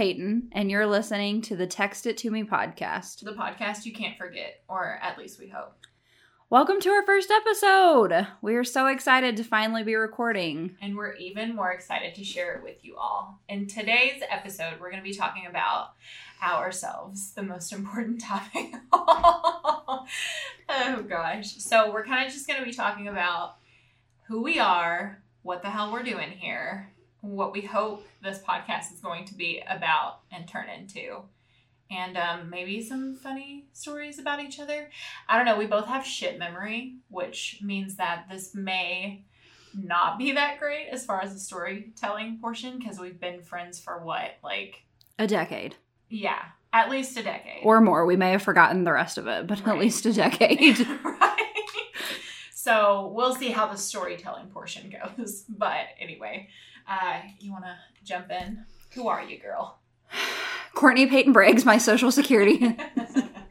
Peyton, 0.00 0.48
and 0.52 0.70
you're 0.70 0.86
listening 0.86 1.42
to 1.42 1.54
the 1.54 1.66
Text 1.66 2.06
It 2.06 2.16
To 2.16 2.30
Me 2.30 2.42
podcast. 2.42 3.22
the 3.22 3.32
podcast 3.32 3.84
you 3.84 3.92
can't 3.92 4.16
forget, 4.16 4.62
or 4.66 4.98
at 5.02 5.18
least 5.18 5.38
we 5.38 5.46
hope. 5.48 5.74
Welcome 6.48 6.80
to 6.80 6.88
our 6.88 7.04
first 7.04 7.30
episode. 7.30 8.26
We 8.40 8.54
are 8.54 8.64
so 8.64 8.86
excited 8.86 9.36
to 9.36 9.44
finally 9.44 9.82
be 9.82 9.94
recording. 9.96 10.74
And 10.80 10.96
we're 10.96 11.12
even 11.16 11.54
more 11.54 11.70
excited 11.70 12.14
to 12.14 12.24
share 12.24 12.54
it 12.54 12.64
with 12.64 12.82
you 12.82 12.96
all. 12.96 13.42
In 13.46 13.66
today's 13.66 14.22
episode, 14.30 14.80
we're 14.80 14.90
going 14.90 15.02
to 15.02 15.06
be 15.06 15.14
talking 15.14 15.44
about 15.44 15.90
ourselves, 16.42 17.32
the 17.34 17.42
most 17.42 17.70
important 17.70 18.22
topic. 18.24 18.72
oh, 18.94 20.06
gosh. 21.10 21.56
So, 21.58 21.92
we're 21.92 22.06
kind 22.06 22.26
of 22.26 22.32
just 22.32 22.46
going 22.48 22.58
to 22.58 22.64
be 22.64 22.72
talking 22.72 23.06
about 23.06 23.56
who 24.28 24.40
we 24.40 24.58
are, 24.58 25.22
what 25.42 25.60
the 25.60 25.68
hell 25.68 25.92
we're 25.92 26.02
doing 26.02 26.30
here, 26.30 26.90
what 27.22 27.52
we 27.52 27.60
hope 27.62 28.06
this 28.22 28.38
podcast 28.38 28.92
is 28.92 29.00
going 29.00 29.24
to 29.26 29.34
be 29.34 29.62
about 29.68 30.20
and 30.32 30.46
turn 30.48 30.68
into. 30.68 31.22
and 31.90 32.16
um, 32.16 32.48
maybe 32.50 32.80
some 32.82 33.16
funny 33.16 33.66
stories 33.72 34.18
about 34.20 34.38
each 34.40 34.60
other. 34.60 34.90
I 35.28 35.36
don't 35.36 35.44
know. 35.46 35.58
We 35.58 35.66
both 35.66 35.86
have 35.86 36.06
shit 36.06 36.38
memory, 36.38 36.94
which 37.08 37.58
means 37.62 37.96
that 37.96 38.26
this 38.30 38.54
may 38.54 39.24
not 39.74 40.16
be 40.18 40.32
that 40.32 40.58
great 40.60 40.86
as 40.90 41.04
far 41.04 41.20
as 41.20 41.32
the 41.34 41.40
storytelling 41.40 42.38
portion 42.40 42.78
because 42.78 42.98
we've 43.00 43.18
been 43.20 43.42
friends 43.42 43.80
for 43.80 43.98
what, 44.04 44.36
like, 44.44 44.82
A 45.18 45.26
decade 45.26 45.76
yeah, 46.12 46.42
at 46.72 46.90
least 46.90 47.16
a 47.18 47.22
decade 47.22 47.62
or 47.64 47.80
more. 47.80 48.04
We 48.06 48.16
may 48.16 48.32
have 48.32 48.42
forgotten 48.42 48.82
the 48.84 48.92
rest 48.92 49.16
of 49.18 49.26
it, 49.28 49.46
but 49.46 49.60
Right. 49.64 49.74
at 49.74 49.78
least 49.80 50.06
a 50.06 50.12
decade. 50.24 50.78
right. 51.04 51.36
So 52.52 53.10
we'll 53.14 53.34
see 53.34 53.50
how 53.50 53.66
the 53.66 53.76
storytelling 53.76 54.48
portion 54.48 54.90
goes. 54.90 55.44
But 55.48 55.86
anyway, 56.00 56.48
uh, 56.90 57.20
you 57.38 57.52
want 57.52 57.64
to 57.64 57.76
jump 58.04 58.30
in? 58.30 58.64
Who 58.94 59.08
are 59.08 59.22
you, 59.22 59.38
girl? 59.38 59.78
Courtney 60.74 61.06
Peyton 61.06 61.32
Briggs, 61.32 61.64
my 61.64 61.78
social 61.78 62.10
security. 62.10 62.76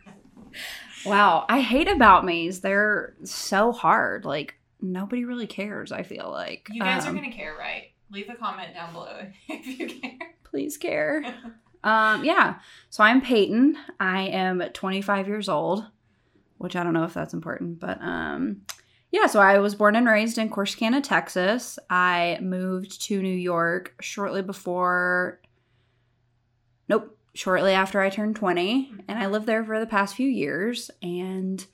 wow, 1.05 1.45
I 1.49 1.61
hate 1.61 1.87
about 1.87 2.25
me's. 2.25 2.61
They're 2.61 3.15
so 3.23 3.71
hard. 3.71 4.25
Like, 4.25 4.55
nobody 4.81 5.25
really 5.25 5.47
cares, 5.47 5.91
I 5.91 6.03
feel 6.03 6.29
like. 6.31 6.67
You 6.71 6.81
guys 6.81 7.05
Um, 7.05 7.15
are 7.15 7.19
gonna 7.21 7.31
care, 7.33 7.55
right? 7.57 7.91
Leave 8.11 8.29
a 8.29 8.35
comment 8.35 8.73
down 8.73 8.93
below 8.93 9.19
if 9.47 9.79
you 9.79 9.87
care. 9.87 10.17
please 10.43 10.77
care. 10.77 11.23
um, 11.83 12.23
yeah. 12.23 12.55
So 12.89 13.03
I'm 13.03 13.21
Peyton. 13.21 13.77
I 13.99 14.21
am 14.23 14.61
25 14.61 15.27
years 15.27 15.47
old, 15.49 15.85
which 16.57 16.75
I 16.75 16.83
don't 16.83 16.93
know 16.93 17.03
if 17.05 17.13
that's 17.13 17.33
important, 17.33 17.79
but 17.79 18.01
um, 18.01 18.61
yeah. 19.11 19.27
So 19.27 19.39
I 19.39 19.59
was 19.59 19.75
born 19.75 19.95
and 19.95 20.07
raised 20.07 20.37
in 20.37 20.49
Corsicana, 20.49 21.01
Texas. 21.01 21.79
I 21.89 22.37
moved 22.41 23.01
to 23.03 23.21
New 23.21 23.35
York 23.35 23.95
shortly 24.01 24.41
before. 24.41 25.39
Nope, 26.87 27.17
shortly 27.33 27.73
after 27.73 28.01
I 28.01 28.09
turned 28.09 28.35
20, 28.35 28.93
and 29.07 29.19
I 29.19 29.27
lived 29.27 29.45
there 29.45 29.63
for 29.63 29.79
the 29.79 29.85
past 29.85 30.15
few 30.15 30.27
years, 30.29 30.91
and. 31.01 31.65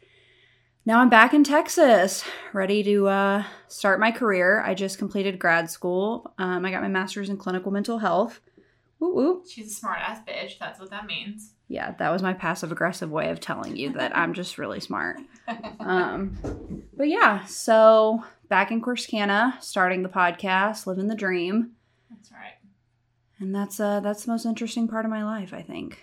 Now 0.88 1.00
I'm 1.00 1.10
back 1.10 1.34
in 1.34 1.44
Texas, 1.44 2.24
ready 2.54 2.84
to 2.84 3.08
uh, 3.08 3.44
start 3.68 4.00
my 4.00 4.12
career. 4.12 4.62
I 4.62 4.76
just 4.76 5.00
completed 5.00 5.40
grad 5.40 5.68
school. 5.72 6.32
Um, 6.38 6.64
I 6.64 6.70
got 6.70 6.84
my 6.84 6.88
master's 6.88 7.28
in 7.28 7.38
clinical 7.38 7.72
mental 7.72 7.98
health. 7.98 8.40
Woo 9.00 9.16
woo. 9.16 9.44
She's 9.50 9.72
a 9.72 9.74
smart 9.74 9.98
ass 10.00 10.20
bitch. 10.28 10.60
That's 10.60 10.80
what 10.80 10.92
that 10.92 11.08
means. 11.08 11.55
Yeah, 11.68 11.92
that 11.98 12.12
was 12.12 12.22
my 12.22 12.34
passive 12.34 12.72
aggressive 12.72 13.10
way 13.12 13.30
of 13.30 13.40
telling 13.40 13.76
you 13.76 13.92
that 13.94 14.16
I'm 14.16 14.34
just 14.34 14.58
really 14.58 14.80
smart. 14.80 15.18
Um, 15.80 16.84
but 16.98 17.08
yeah, 17.08 17.46
so 17.46 18.24
back 18.50 18.72
in 18.72 18.82
Corsicana, 18.82 19.62
starting 19.62 20.02
the 20.02 20.10
podcast, 20.10 20.88
living 20.88 21.08
the 21.08 21.14
dream, 21.14 21.74
That's 22.10 22.32
right. 22.32 22.56
and 23.40 23.54
that's 23.54 23.80
uh 23.80 24.00
that's 24.00 24.26
the 24.26 24.32
most 24.32 24.46
interesting 24.48 24.88
part 24.88 25.06
of 25.06 25.12
my 25.12 25.24
life, 25.24 25.54
I 25.54 25.62
think. 25.62 26.02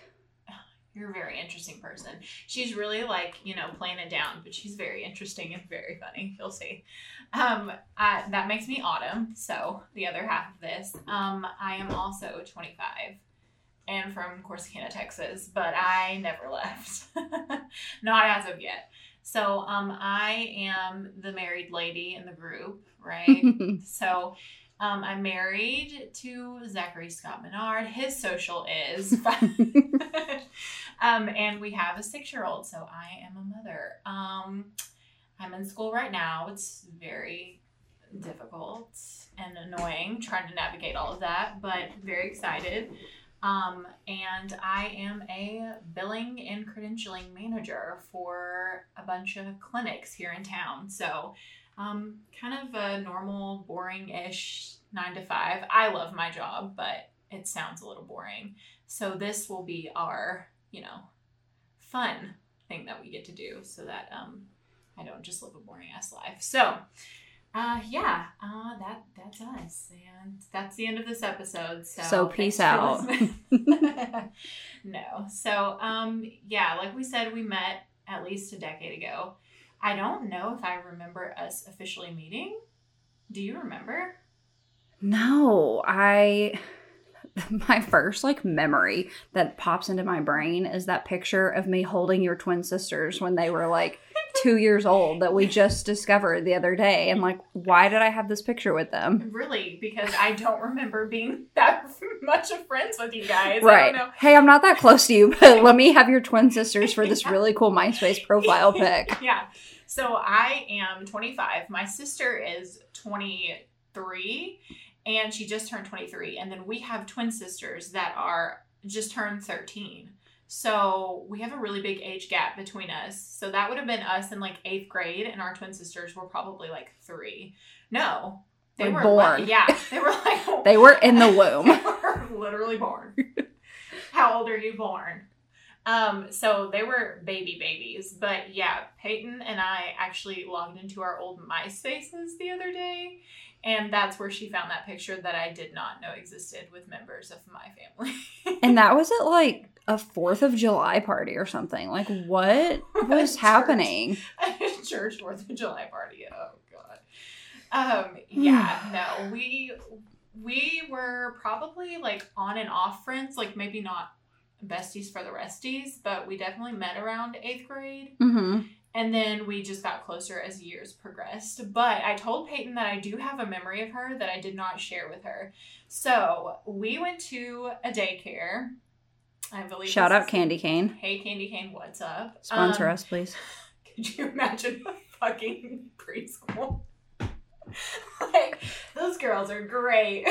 You're 0.95 1.09
a 1.09 1.13
very 1.13 1.39
interesting 1.41 1.79
person. 1.81 2.11
She's 2.21 2.75
really 2.75 3.03
like, 3.03 3.35
you 3.43 3.55
know, 3.55 3.67
playing 3.77 3.97
it 3.97 4.09
down, 4.09 4.41
but 4.43 4.53
she's 4.53 4.75
very 4.75 5.03
interesting 5.03 5.53
and 5.53 5.63
very 5.67 5.99
funny. 5.99 6.37
You'll 6.39 6.51
see. 6.51 6.83
Um, 7.33 7.71
I, 7.97 8.23
that 8.29 8.47
makes 8.47 8.67
me 8.67 8.79
Autumn. 8.81 9.33
So 9.35 9.81
the 9.95 10.05
other 10.07 10.25
half 10.25 10.53
of 10.53 10.61
this. 10.61 10.95
Um, 11.07 11.47
I 11.59 11.75
am 11.75 11.91
also 11.91 12.43
25 12.45 12.85
and 13.87 14.13
from 14.13 14.43
Corsicana, 14.43 14.89
Texas, 14.89 15.49
but 15.53 15.73
I 15.75 16.17
never 16.21 16.49
left. 16.51 17.05
Not 18.01 18.25
as 18.25 18.49
of 18.49 18.61
yet. 18.61 18.89
So 19.23 19.59
um, 19.59 19.97
I 19.99 20.53
am 20.57 21.11
the 21.19 21.31
married 21.31 21.71
lady 21.71 22.15
in 22.15 22.25
the 22.25 22.33
group, 22.33 22.85
right? 23.03 23.43
So 23.85 24.35
um, 24.79 25.03
I'm 25.03 25.21
married 25.21 26.09
to 26.15 26.59
Zachary 26.67 27.09
Scott 27.09 27.41
Menard. 27.41 27.87
His 27.87 28.19
social 28.19 28.65
is. 28.95 29.13
um, 31.01 31.29
and 31.29 31.61
we 31.61 31.71
have 31.71 31.97
a 31.97 32.03
six 32.03 32.33
year 32.33 32.43
old, 32.43 32.65
so 32.65 32.85
I 32.91 33.25
am 33.25 33.37
a 33.37 33.57
mother. 33.57 33.93
Um, 34.05 34.65
I'm 35.39 35.53
in 35.53 35.65
school 35.65 35.93
right 35.93 36.11
now. 36.11 36.47
It's 36.49 36.85
very 36.99 37.61
difficult 38.19 38.89
and 39.37 39.57
annoying 39.57 40.21
trying 40.21 40.47
to 40.49 40.55
navigate 40.55 40.95
all 40.95 41.13
of 41.13 41.21
that, 41.21 41.61
but 41.61 41.89
very 42.03 42.27
excited. 42.27 42.91
Um, 43.43 43.85
and 44.07 44.57
I 44.63 44.87
am 44.97 45.21
a 45.29 45.73
billing 45.93 46.47
and 46.47 46.65
credentialing 46.65 47.33
manager 47.33 47.97
for 48.09 48.85
a 48.97 49.03
bunch 49.05 49.35
of 49.35 49.59
clinics 49.59 50.13
here 50.13 50.31
in 50.31 50.43
town. 50.43 50.89
So, 50.89 51.35
um, 51.77 52.19
kind 52.39 52.69
of 52.69 52.73
a 52.73 53.01
normal, 53.01 53.65
boring 53.67 54.09
ish 54.09 54.75
nine 54.93 55.13
to 55.15 55.25
five. 55.25 55.65
I 55.69 55.91
love 55.91 56.15
my 56.15 56.31
job, 56.31 56.75
but 56.77 57.09
it 57.31 57.45
sounds 57.45 57.81
a 57.81 57.87
little 57.87 58.03
boring. 58.03 58.55
So, 58.87 59.15
this 59.15 59.49
will 59.49 59.63
be 59.63 59.91
our, 59.93 60.47
you 60.71 60.81
know, 60.81 61.01
fun 61.79 62.35
thing 62.69 62.85
that 62.85 63.03
we 63.03 63.11
get 63.11 63.25
to 63.25 63.33
do 63.33 63.59
so 63.63 63.83
that 63.83 64.09
um, 64.17 64.43
I 64.97 65.03
don't 65.03 65.21
just 65.21 65.43
live 65.43 65.55
a 65.55 65.59
boring 65.59 65.89
ass 65.93 66.13
life. 66.13 66.37
So, 66.39 66.77
uh, 67.53 67.79
yeah, 67.87 68.25
uh, 68.41 68.77
that 68.79 69.03
that's 69.15 69.41
us, 69.41 69.91
and 70.23 70.41
that's 70.51 70.75
the 70.75 70.87
end 70.87 70.97
of 70.97 71.05
this 71.05 71.21
episode. 71.21 71.85
So, 71.85 72.01
So 72.03 72.25
peace 72.27 72.59
out. 72.59 73.07
no, 74.83 75.25
so 75.29 75.77
um, 75.79 76.23
yeah, 76.47 76.75
like 76.75 76.95
we 76.95 77.03
said, 77.03 77.33
we 77.33 77.43
met 77.43 77.85
at 78.07 78.23
least 78.23 78.53
a 78.53 78.59
decade 78.59 78.97
ago. 78.97 79.33
I 79.81 79.95
don't 79.95 80.29
know 80.29 80.55
if 80.57 80.63
I 80.63 80.75
remember 80.75 81.35
us 81.37 81.67
officially 81.67 82.11
meeting. 82.11 82.57
Do 83.31 83.41
you 83.41 83.59
remember? 83.59 84.15
No, 85.01 85.83
I 85.85 86.59
my 87.67 87.81
first 87.81 88.23
like 88.23 88.45
memory 88.45 89.09
that 89.33 89.57
pops 89.57 89.89
into 89.89 90.03
my 90.03 90.19
brain 90.21 90.65
is 90.65 90.85
that 90.85 91.05
picture 91.05 91.49
of 91.49 91.67
me 91.67 91.81
holding 91.81 92.21
your 92.21 92.35
twin 92.35 92.63
sisters 92.63 93.19
when 93.19 93.35
they 93.35 93.49
were 93.49 93.67
like 93.67 93.99
two 94.43 94.57
years 94.57 94.85
old 94.85 95.21
that 95.21 95.33
we 95.33 95.45
just 95.45 95.85
discovered 95.85 96.43
the 96.43 96.53
other 96.53 96.75
day. 96.75 97.09
And 97.09 97.21
like, 97.21 97.39
why 97.53 97.87
did 97.87 98.01
I 98.01 98.09
have 98.09 98.27
this 98.27 98.41
picture 98.41 98.73
with 98.73 98.91
them? 98.91 99.29
Really, 99.31 99.77
because 99.79 100.13
I 100.19 100.33
don't 100.33 100.61
remember 100.61 101.07
being 101.07 101.45
that 101.55 101.89
much 102.21 102.51
of 102.51 102.67
friends 102.67 102.97
with 102.99 103.13
you 103.13 103.25
guys. 103.25 103.63
Right. 103.63 103.95
Hey, 104.17 104.35
I'm 104.35 104.45
not 104.45 104.61
that 104.63 104.79
close 104.79 105.07
to 105.07 105.13
you, 105.13 105.33
but 105.39 105.63
let 105.63 105.77
me 105.77 105.93
have 105.93 106.09
your 106.09 106.19
twin 106.19 106.51
sisters 106.51 106.93
for 106.93 107.07
this 107.07 107.25
really 107.25 107.53
cool 107.53 107.71
MySpace 107.71 108.25
profile 108.25 108.73
pic. 108.73 109.17
yeah. 109.21 109.43
So 109.87 110.15
I 110.15 110.65
am 110.69 111.05
25. 111.05 111.69
My 111.69 111.85
sister 111.85 112.37
is 112.37 112.79
23 112.93 114.59
and 115.05 115.33
she 115.33 115.45
just 115.45 115.69
turned 115.69 115.85
23. 115.85 116.37
And 116.37 116.51
then 116.51 116.65
we 116.65 116.79
have 116.79 117.05
twin 117.05 117.31
sisters 117.31 117.91
that 117.91 118.13
are 118.17 118.63
just 118.85 119.11
turned 119.11 119.43
13. 119.43 120.09
So 120.55 121.25
we 121.29 121.41
have 121.41 121.51
a 121.51 121.57
really 121.57 121.81
big 121.81 121.99
age 122.03 122.29
gap 122.29 122.55
between 122.55 122.91
us. 122.91 123.19
So 123.19 123.49
that 123.49 123.69
would 123.69 123.77
have 123.79 123.87
been 123.87 124.01
us 124.03 124.31
in 124.31 124.39
like 124.39 124.57
eighth 124.65 124.87
grade, 124.87 125.25
and 125.25 125.41
our 125.41 125.55
twin 125.55 125.73
sisters 125.73 126.15
were 126.15 126.27
probably 126.27 126.69
like 126.69 126.91
three. 127.01 127.55
No, 127.89 128.43
they 128.77 128.85
Like 128.85 128.93
were 128.93 129.01
born. 129.01 129.17
Like, 129.41 129.47
yeah, 129.49 129.65
they 129.89 129.97
were 129.97 130.11
like 130.11 130.45
They 130.63 130.77
were 130.77 130.93
in 130.93 131.15
the 131.17 131.27
womb. 131.37 131.65
they 131.65 131.81
were 131.83 132.39
literally 132.39 132.77
born. 132.77 133.15
How 134.11 134.37
old 134.37 134.49
are 134.49 134.57
you 134.57 134.75
born? 134.77 135.23
Um, 135.87 136.27
so 136.31 136.69
they 136.71 136.83
were 136.83 137.21
baby 137.25 137.57
babies, 137.59 138.13
but 138.13 138.53
yeah, 138.53 138.81
Peyton 139.01 139.41
and 139.41 139.59
I 139.59 139.95
actually 139.97 140.45
logged 140.47 140.79
into 140.79 141.01
our 141.01 141.17
old 141.19 141.39
MySpaces 141.41 142.37
the 142.39 142.51
other 142.51 142.71
day, 142.71 143.21
and 143.63 143.91
that's 143.93 144.19
where 144.19 144.29
she 144.31 144.49
found 144.49 144.69
that 144.71 144.85
picture 144.85 145.15
that 145.21 145.35
I 145.35 145.51
did 145.53 145.73
not 145.73 146.01
know 146.01 146.11
existed 146.11 146.67
with 146.71 146.87
members 146.87 147.31
of 147.31 147.37
my 147.51 147.67
family. 147.77 148.15
And 148.61 148.77
that 148.77 148.95
was 148.95 149.11
at 149.19 149.25
like 149.25 149.69
a 149.87 149.95
4th 149.95 150.41
of 150.41 150.55
July 150.55 150.99
party 150.99 151.35
or 151.35 151.45
something. 151.45 151.89
Like, 151.89 152.07
what 152.25 152.81
was 153.07 153.35
happening? 153.35 154.17
a 154.41 154.69
church 154.85 155.19
Fourth 155.19 155.49
of 155.49 155.55
July 155.55 155.87
party. 155.91 156.25
Oh 156.31 156.49
god. 156.71 156.99
Um. 157.71 158.17
Yeah. 158.29 158.79
no. 158.91 159.29
We 159.31 159.71
we 160.41 160.81
were 160.89 161.35
probably 161.41 161.97
like 161.97 162.25
on 162.35 162.57
and 162.57 162.69
off 162.69 163.03
friends. 163.03 163.37
Like 163.37 163.55
maybe 163.55 163.81
not 163.81 164.11
besties 164.65 165.11
for 165.11 165.21
the 165.23 165.29
resties, 165.29 166.01
but 166.01 166.25
we 166.27 166.37
definitely 166.37 166.71
met 166.77 166.97
around 166.97 167.37
eighth 167.43 167.67
grade. 167.67 168.15
hmm 168.19 168.61
And 168.95 169.13
then 169.13 169.47
we 169.47 169.63
just 169.63 169.81
got 169.81 170.05
closer 170.05 170.39
as 170.39 170.61
years 170.61 170.93
progressed. 170.93 171.73
But 171.73 172.03
I 172.03 172.15
told 172.15 172.47
Peyton 172.47 172.75
that 172.75 172.85
I 172.85 172.99
do 172.99 173.17
have 173.17 173.39
a 173.39 173.45
memory 173.45 173.81
of 173.81 173.89
her 173.89 174.17
that 174.19 174.29
I 174.29 174.39
did 174.39 174.55
not 174.55 174.79
share 174.79 175.09
with 175.09 175.23
her. 175.23 175.51
So 175.87 176.57
we 176.65 176.99
went 176.99 177.19
to 177.21 177.71
a 177.83 177.89
daycare. 177.91 178.69
I 179.51 179.63
believe. 179.63 179.89
Shout 179.89 180.11
out 180.11 180.27
Candy 180.27 180.57
Cane. 180.57 180.89
Hey, 180.89 181.19
Candy 181.19 181.47
Cane, 181.47 181.73
what's 181.73 182.01
up? 182.01 182.37
Sponsor 182.41 182.87
Um, 182.87 182.93
us, 182.93 183.03
please. 183.03 183.35
Could 183.95 184.17
you 184.17 184.27
imagine 184.29 184.83
a 184.87 184.93
fucking 185.19 185.85
preschool? 185.97 186.81
like, 188.21 188.61
those 188.95 189.17
girls 189.17 189.51
are 189.51 189.61
great. 189.61 190.27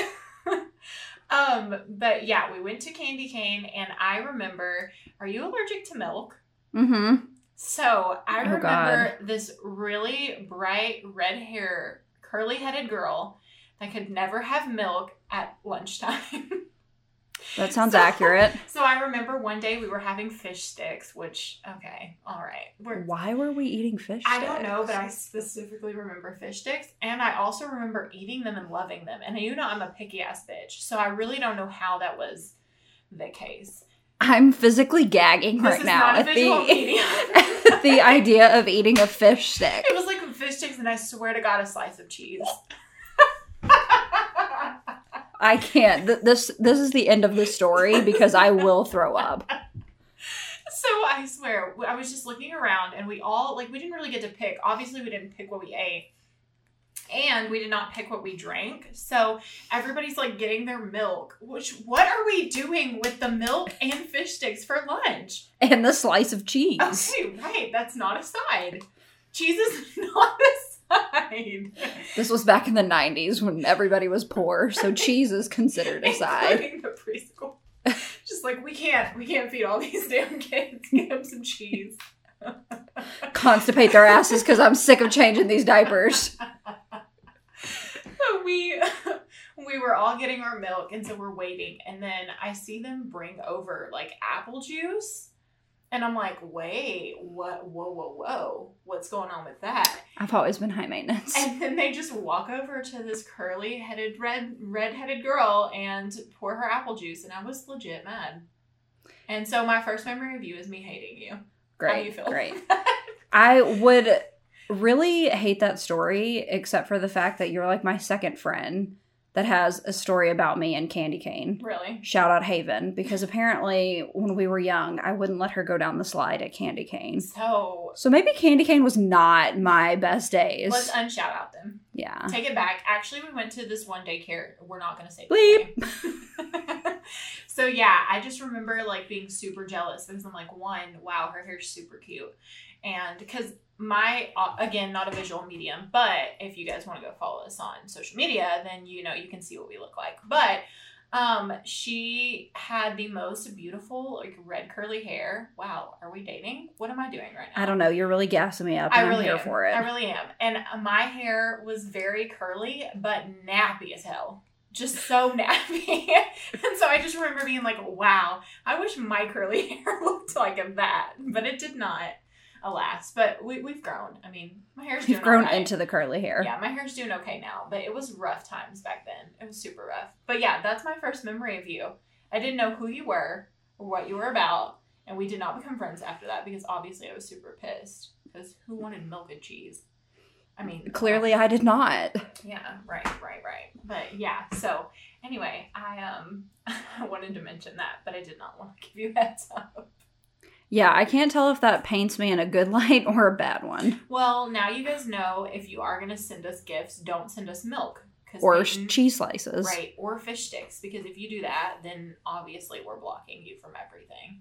um, 1.30 1.76
but 1.88 2.26
yeah, 2.26 2.52
we 2.52 2.60
went 2.60 2.80
to 2.80 2.90
Candy 2.92 3.28
Cane, 3.28 3.64
and 3.64 3.88
I 4.00 4.18
remember. 4.18 4.90
Are 5.20 5.26
you 5.26 5.44
allergic 5.44 5.84
to 5.90 5.98
milk? 5.98 6.36
Mm 6.74 6.86
hmm 6.88 7.26
So 7.64 8.18
I 8.26 8.40
Oh, 8.40 8.42
remember 8.42 8.60
God. 9.18 9.26
this 9.26 9.52
really 9.62 10.46
bright 10.48 11.02
red 11.04 11.38
hair, 11.38 12.02
curly 12.20 12.56
headed 12.56 12.90
girl 12.90 13.38
that 13.78 13.92
could 13.92 14.10
never 14.10 14.42
have 14.42 14.72
milk 14.72 15.12
at 15.30 15.56
lunchtime. 15.64 16.20
That 17.56 17.72
sounds 17.72 17.92
So- 17.92 17.98
accurate. 17.98 18.52
so 18.68 18.82
I 18.84 19.00
remember 19.00 19.36
one 19.36 19.58
day 19.60 19.76
we 19.78 19.88
were 19.88 19.98
having 19.98 20.30
fish 20.30 20.62
sticks, 20.62 21.14
which 21.14 21.60
okay, 21.68 22.16
all 22.24 22.38
right, 22.40 22.68
we're 22.78 23.02
Why 23.02 23.34
were 23.34 23.50
we 23.52 23.66
eating 23.66 23.98
fish? 23.98 24.22
I 24.24 24.40
don't 24.44 24.62
know, 24.62 24.84
but 24.86 24.94
I 24.94 25.08
specifically 25.08 25.92
remember 25.94 26.36
fish 26.38 26.60
sticks, 26.60 26.88
and 27.02 27.20
I 27.20 27.34
also 27.34 27.66
remember 27.66 28.10
eating 28.14 28.42
them 28.44 28.56
and 28.56 28.70
loving 28.70 29.04
them. 29.04 29.20
And 29.26 29.36
you 29.38 29.54
know, 29.56 29.64
I'm 29.66 29.82
a 29.82 29.88
picky 29.98 30.22
ass 30.22 30.46
bitch, 30.46 30.80
so 30.82 30.96
I 30.96 31.08
really 31.08 31.38
don't 31.40 31.56
know 31.56 31.66
how 31.66 31.98
that 31.98 32.16
was 32.16 32.54
the 33.10 33.28
case. 33.28 33.84
I'm 34.24 34.52
physically 34.52 35.04
gagging 35.04 35.62
This 35.62 35.78
right 35.78 35.84
now 35.84 36.14
at 36.16 36.26
the 36.26 36.98
at 37.72 37.82
the 37.82 38.00
idea 38.00 38.58
of 38.58 38.68
eating 38.68 38.98
a 39.00 39.06
fish 39.06 39.50
stick. 39.50 39.84
It 39.88 39.94
was 39.94 40.06
like 40.06 40.22
fish 40.34 40.56
sticks, 40.56 40.78
and 40.78 40.88
I 40.88 40.96
swear 40.96 41.32
to 41.32 41.40
God, 41.40 41.60
a 41.60 41.66
slice 41.66 41.98
of 41.98 42.08
cheese. 42.08 42.40
I 45.44 45.56
can't. 45.56 46.06
Th- 46.06 46.20
This 46.22 46.50
this 46.58 46.78
is 46.78 46.90
the 46.92 47.08
end 47.08 47.24
of 47.24 47.34
the 47.34 47.46
story 47.46 48.00
because 48.00 48.34
I 48.34 48.50
will 48.50 48.84
throw 48.84 49.14
up. 49.16 49.48
So 50.74 50.88
I 51.06 51.26
swear, 51.26 51.74
I 51.86 51.94
was 51.94 52.10
just 52.10 52.26
looking 52.26 52.52
around, 52.52 52.94
and 52.94 53.06
we 53.06 53.20
all 53.20 53.54
like 53.54 53.70
we 53.70 53.78
didn't 53.78 53.92
really 53.92 54.10
get 54.10 54.22
to 54.22 54.28
pick. 54.28 54.58
Obviously, 54.64 55.00
we 55.00 55.10
didn't 55.10 55.36
pick 55.36 55.48
what 55.48 55.60
we 55.64 55.72
ate, 55.76 56.10
and 57.12 57.50
we 57.50 57.58
did 57.58 57.70
not 57.70 57.92
pick 57.92 58.10
what 58.10 58.22
we 58.22 58.36
drank. 58.36 58.90
So 58.92 59.40
everybody's 59.70 60.16
like 60.16 60.38
getting 60.38 60.64
their 60.64 60.78
milk. 60.78 61.36
Which 61.40 61.74
what 61.84 62.06
are 62.06 62.24
we 62.26 62.48
doing 62.48 63.00
with 63.02 63.20
the 63.20 63.28
milk 63.30 63.70
and 63.80 63.94
fish 63.94 64.32
sticks 64.32 64.64
for 64.64 64.84
lunch? 64.86 65.48
And 65.60 65.84
the 65.84 65.92
slice 65.92 66.32
of 66.32 66.46
cheese. 66.46 66.80
Okay, 66.80 67.34
right. 67.42 67.70
That's 67.72 67.96
not 67.96 68.20
a 68.20 68.22
side. 68.22 68.82
Cheese 69.32 69.58
is 69.58 69.96
not 69.96 70.40
a 70.40 70.94
side. 70.94 71.72
This 72.16 72.30
was 72.30 72.44
back 72.44 72.68
in 72.68 72.74
the 72.74 72.82
90s 72.82 73.40
when 73.40 73.64
everybody 73.64 74.08
was 74.08 74.24
poor, 74.24 74.70
so 74.70 74.92
cheese 74.94 75.32
is 75.32 75.48
considered 75.48 76.04
a 76.04 76.12
side. 76.12 76.60
Including 76.60 76.82
the 76.82 76.88
preschool. 76.88 77.54
Just 78.26 78.44
like 78.44 78.64
we 78.64 78.74
can't, 78.74 79.16
we 79.16 79.26
can't 79.26 79.50
feed 79.50 79.64
all 79.64 79.80
these 79.80 80.08
damn 80.08 80.38
kids. 80.38 80.86
Get 80.90 81.08
them 81.08 81.24
some 81.24 81.42
cheese. 81.42 81.96
Constipate 83.32 83.92
their 83.92 84.06
asses 84.06 84.42
because 84.42 84.60
I'm 84.60 84.74
sick 84.74 85.00
of 85.00 85.10
changing 85.10 85.48
these 85.48 85.64
diapers. 85.64 86.36
We 88.44 88.80
we 89.66 89.78
were 89.78 89.94
all 89.94 90.18
getting 90.18 90.40
our 90.40 90.58
milk 90.58 90.92
and 90.92 91.06
so 91.06 91.14
we're 91.14 91.34
waiting 91.34 91.78
and 91.86 92.02
then 92.02 92.26
I 92.42 92.52
see 92.52 92.82
them 92.82 93.08
bring 93.08 93.38
over 93.46 93.88
like 93.92 94.12
apple 94.22 94.60
juice 94.60 95.30
and 95.92 96.02
I'm 96.02 96.14
like, 96.14 96.38
wait, 96.40 97.16
what 97.20 97.68
whoa 97.68 97.92
whoa 97.92 98.14
whoa. 98.16 98.70
What's 98.84 99.10
going 99.10 99.30
on 99.30 99.44
with 99.44 99.60
that? 99.60 100.00
I've 100.16 100.32
always 100.32 100.56
been 100.56 100.70
high 100.70 100.86
maintenance. 100.86 101.34
And 101.36 101.60
then 101.60 101.76
they 101.76 101.92
just 101.92 102.14
walk 102.14 102.48
over 102.48 102.80
to 102.80 103.02
this 103.02 103.22
curly 103.22 103.78
headed 103.78 104.18
red 104.18 104.56
red 104.60 104.94
headed 104.94 105.22
girl 105.22 105.70
and 105.74 106.18
pour 106.40 106.56
her 106.56 106.64
apple 106.64 106.96
juice 106.96 107.24
and 107.24 107.32
I 107.32 107.44
was 107.44 107.68
legit 107.68 108.04
mad. 108.04 108.42
And 109.28 109.46
so 109.46 109.66
my 109.66 109.82
first 109.82 110.06
memory 110.06 110.34
of 110.34 110.42
you 110.42 110.56
is 110.56 110.66
me 110.68 110.80
hating 110.82 111.18
you. 111.18 111.38
Great, 111.76 111.92
How 111.92 112.00
you 112.00 112.12
feel? 112.12 112.24
great. 112.24 112.54
I 113.32 113.60
would 113.60 114.22
really 114.72 115.28
hate 115.28 115.60
that 115.60 115.78
story, 115.78 116.38
except 116.48 116.88
for 116.88 116.98
the 116.98 117.08
fact 117.08 117.38
that 117.38 117.50
you're 117.50 117.66
like 117.66 117.84
my 117.84 117.96
second 117.96 118.38
friend 118.38 118.96
that 119.34 119.46
has 119.46 119.80
a 119.86 119.94
story 119.94 120.28
about 120.28 120.58
me 120.58 120.74
and 120.74 120.90
Candy 120.90 121.18
Cane. 121.18 121.58
really? 121.62 121.98
Shout 122.02 122.30
out 122.30 122.44
Haven, 122.44 122.92
because 122.94 123.22
apparently 123.22 124.00
when 124.12 124.34
we 124.34 124.46
were 124.46 124.58
young, 124.58 125.00
I 125.00 125.12
wouldn't 125.12 125.38
let 125.38 125.52
her 125.52 125.64
go 125.64 125.78
down 125.78 125.96
the 125.96 126.04
slide 126.04 126.42
at 126.42 126.52
Candy 126.52 126.84
Cane. 126.84 127.22
So 127.22 127.92
So 127.94 128.10
maybe 128.10 128.32
Candy 128.34 128.64
Cane 128.66 128.84
was 128.84 128.98
not 128.98 129.58
my 129.58 129.96
best 129.96 130.30
days. 130.32 130.70
let's 130.70 130.90
unshout 130.90 131.32
out 131.34 131.52
them. 131.54 131.80
yeah. 131.94 132.26
Take 132.28 132.44
it 132.44 132.54
back. 132.54 132.82
Actually, 132.86 133.22
we 133.22 133.34
went 133.34 133.52
to 133.52 133.64
this 133.66 133.86
one 133.86 134.04
daycare. 134.04 134.52
We're 134.60 134.78
not 134.78 134.98
going 134.98 135.08
to 135.08 135.14
say 135.14 135.26
name. 135.30 136.96
so 137.46 137.64
yeah, 137.64 138.00
I 138.10 138.20
just 138.20 138.42
remember 138.42 138.82
like 138.86 139.08
being 139.08 139.30
super 139.30 139.64
jealous 139.64 140.04
because 140.04 140.26
I'm 140.26 140.32
like, 140.34 140.54
one, 140.54 140.98
wow, 141.00 141.30
her 141.32 141.42
hair's 141.42 141.68
super 141.70 141.96
cute, 141.96 142.34
and 142.84 143.18
because 143.18 143.52
my 143.82 144.30
uh, 144.36 144.54
again 144.58 144.92
not 144.92 145.12
a 145.12 145.16
visual 145.16 145.44
medium, 145.44 145.88
but 145.92 146.36
if 146.40 146.56
you 146.56 146.66
guys 146.66 146.86
want 146.86 147.00
to 147.00 147.06
go 147.06 147.12
follow 147.18 147.44
us 147.44 147.58
on 147.58 147.86
social 147.86 148.16
media, 148.16 148.62
then 148.64 148.86
you 148.86 149.02
know 149.02 149.14
you 149.14 149.28
can 149.28 149.42
see 149.42 149.58
what 149.58 149.68
we 149.68 149.78
look 149.78 149.96
like. 149.96 150.18
But 150.26 150.60
um, 151.12 151.52
she 151.64 152.50
had 152.54 152.96
the 152.96 153.08
most 153.08 153.54
beautiful 153.54 154.16
like 154.16 154.36
red 154.44 154.70
curly 154.74 155.02
hair. 155.02 155.50
Wow, 155.58 155.96
are 156.00 156.10
we 156.10 156.22
dating? 156.22 156.70
What 156.78 156.90
am 156.90 156.98
I 156.98 157.10
doing 157.10 157.34
right 157.36 157.48
now? 157.54 157.62
I 157.62 157.66
don't 157.66 157.78
know. 157.78 157.88
You're 157.88 158.08
really 158.08 158.26
gassing 158.26 158.66
me 158.66 158.78
up. 158.78 158.92
I 158.94 159.02
really 159.02 159.28
am. 159.28 159.38
for 159.40 159.66
it. 159.66 159.72
I 159.72 159.80
really 159.80 160.06
am. 160.06 160.24
And 160.40 160.58
my 160.82 161.02
hair 161.02 161.62
was 161.66 161.84
very 161.84 162.28
curly, 162.28 162.84
but 162.94 163.26
nappy 163.46 163.94
as 163.94 164.04
hell. 164.04 164.42
Just 164.72 164.94
so 165.06 165.32
nappy. 165.36 166.08
and 166.08 166.78
so 166.78 166.86
I 166.86 166.98
just 167.02 167.14
remember 167.14 167.44
being 167.44 167.62
like, 167.62 167.76
wow, 167.86 168.40
I 168.64 168.80
wish 168.80 168.96
my 168.96 169.26
curly 169.26 169.68
hair 169.84 170.00
looked 170.02 170.34
like 170.34 170.76
that. 170.76 171.12
But 171.18 171.44
it 171.44 171.58
did 171.58 171.76
not, 171.76 172.04
alas. 172.64 173.12
But 173.14 173.44
we, 173.44 173.60
we've 173.62 173.82
grown. 173.82 174.18
I 174.24 174.30
mean, 174.30 174.62
my 174.76 174.84
hair's 174.84 175.08
You've 175.08 175.18
doing 175.18 175.24
grown 175.24 175.44
alright. 175.44 175.54
into 175.58 175.76
the 175.76 175.86
curly 175.86 176.20
hair. 176.20 176.42
Yeah, 176.44 176.58
my 176.60 176.68
hair's 176.68 176.94
doing 176.94 177.12
okay 177.12 177.40
now, 177.40 177.66
but 177.70 177.80
it 177.80 177.92
was 177.94 178.12
rough 178.12 178.48
times 178.48 178.80
back 178.80 179.04
then. 179.06 179.30
It 179.40 179.46
was 179.48 179.56
super 179.56 179.84
rough. 179.86 180.10
But 180.26 180.40
yeah, 180.40 180.62
that's 180.62 180.84
my 180.84 180.94
first 181.00 181.24
memory 181.24 181.58
of 181.58 181.66
you. 181.66 181.88
I 182.32 182.38
didn't 182.38 182.56
know 182.56 182.74
who 182.74 182.86
you 182.88 183.04
were 183.06 183.48
or 183.78 183.86
what 183.88 184.08
you 184.08 184.16
were 184.16 184.30
about, 184.30 184.78
and 185.06 185.16
we 185.16 185.26
did 185.28 185.38
not 185.38 185.60
become 185.60 185.76
friends 185.78 186.02
after 186.02 186.26
that 186.26 186.44
because 186.44 186.64
obviously 186.68 187.10
I 187.10 187.14
was 187.14 187.26
super 187.28 187.58
pissed. 187.60 188.10
Because 188.24 188.54
who 188.66 188.76
wanted 188.76 189.08
milk 189.10 189.30
and 189.30 189.40
cheese? 189.42 189.82
I 190.56 190.64
mean, 190.64 190.90
Clearly, 190.92 191.34
I 191.34 191.48
did 191.48 191.62
not. 191.62 192.14
yeah, 192.44 192.76
right, 192.86 193.04
right, 193.22 193.42
right. 193.44 193.70
But 193.84 194.18
yeah, 194.18 194.44
so 194.52 194.86
anyway, 195.24 195.68
I 195.74 195.98
um 196.02 196.44
I 196.66 197.06
wanted 197.06 197.34
to 197.34 197.40
mention 197.42 197.76
that, 197.76 197.96
but 198.04 198.14
I 198.14 198.22
did 198.22 198.38
not 198.38 198.58
want 198.58 198.76
to 198.80 198.88
give 198.88 198.96
you 198.96 199.12
a 199.16 199.18
heads 199.20 199.48
up. 199.56 199.88
Yeah, 200.72 200.90
I 200.90 201.04
can't 201.04 201.30
tell 201.30 201.50
if 201.50 201.60
that 201.60 201.84
paints 201.84 202.18
me 202.18 202.32
in 202.32 202.38
a 202.38 202.46
good 202.46 202.68
light 202.72 203.04
or 203.06 203.28
a 203.28 203.36
bad 203.36 203.62
one. 203.62 204.00
Well, 204.08 204.48
now 204.48 204.70
you 204.70 204.82
guys 204.82 205.06
know 205.06 205.46
if 205.52 205.68
you 205.68 205.82
are 205.82 206.00
gonna 206.00 206.16
send 206.16 206.46
us 206.46 206.62
gifts, 206.62 206.96
don't 206.96 207.30
send 207.30 207.50
us 207.50 207.62
milk. 207.62 208.06
Or 208.40 208.56
Peyton- 208.64 208.88
cheese 208.88 209.16
slices. 209.16 209.66
Right, 209.66 209.92
or 209.98 210.18
fish 210.18 210.46
sticks, 210.46 210.80
because 210.80 211.04
if 211.04 211.18
you 211.18 211.28
do 211.28 211.42
that, 211.42 211.80
then 211.82 212.16
obviously 212.24 212.80
we're 212.86 212.98
blocking 212.98 213.44
you 213.44 213.58
from 213.58 213.72
everything. 213.86 214.40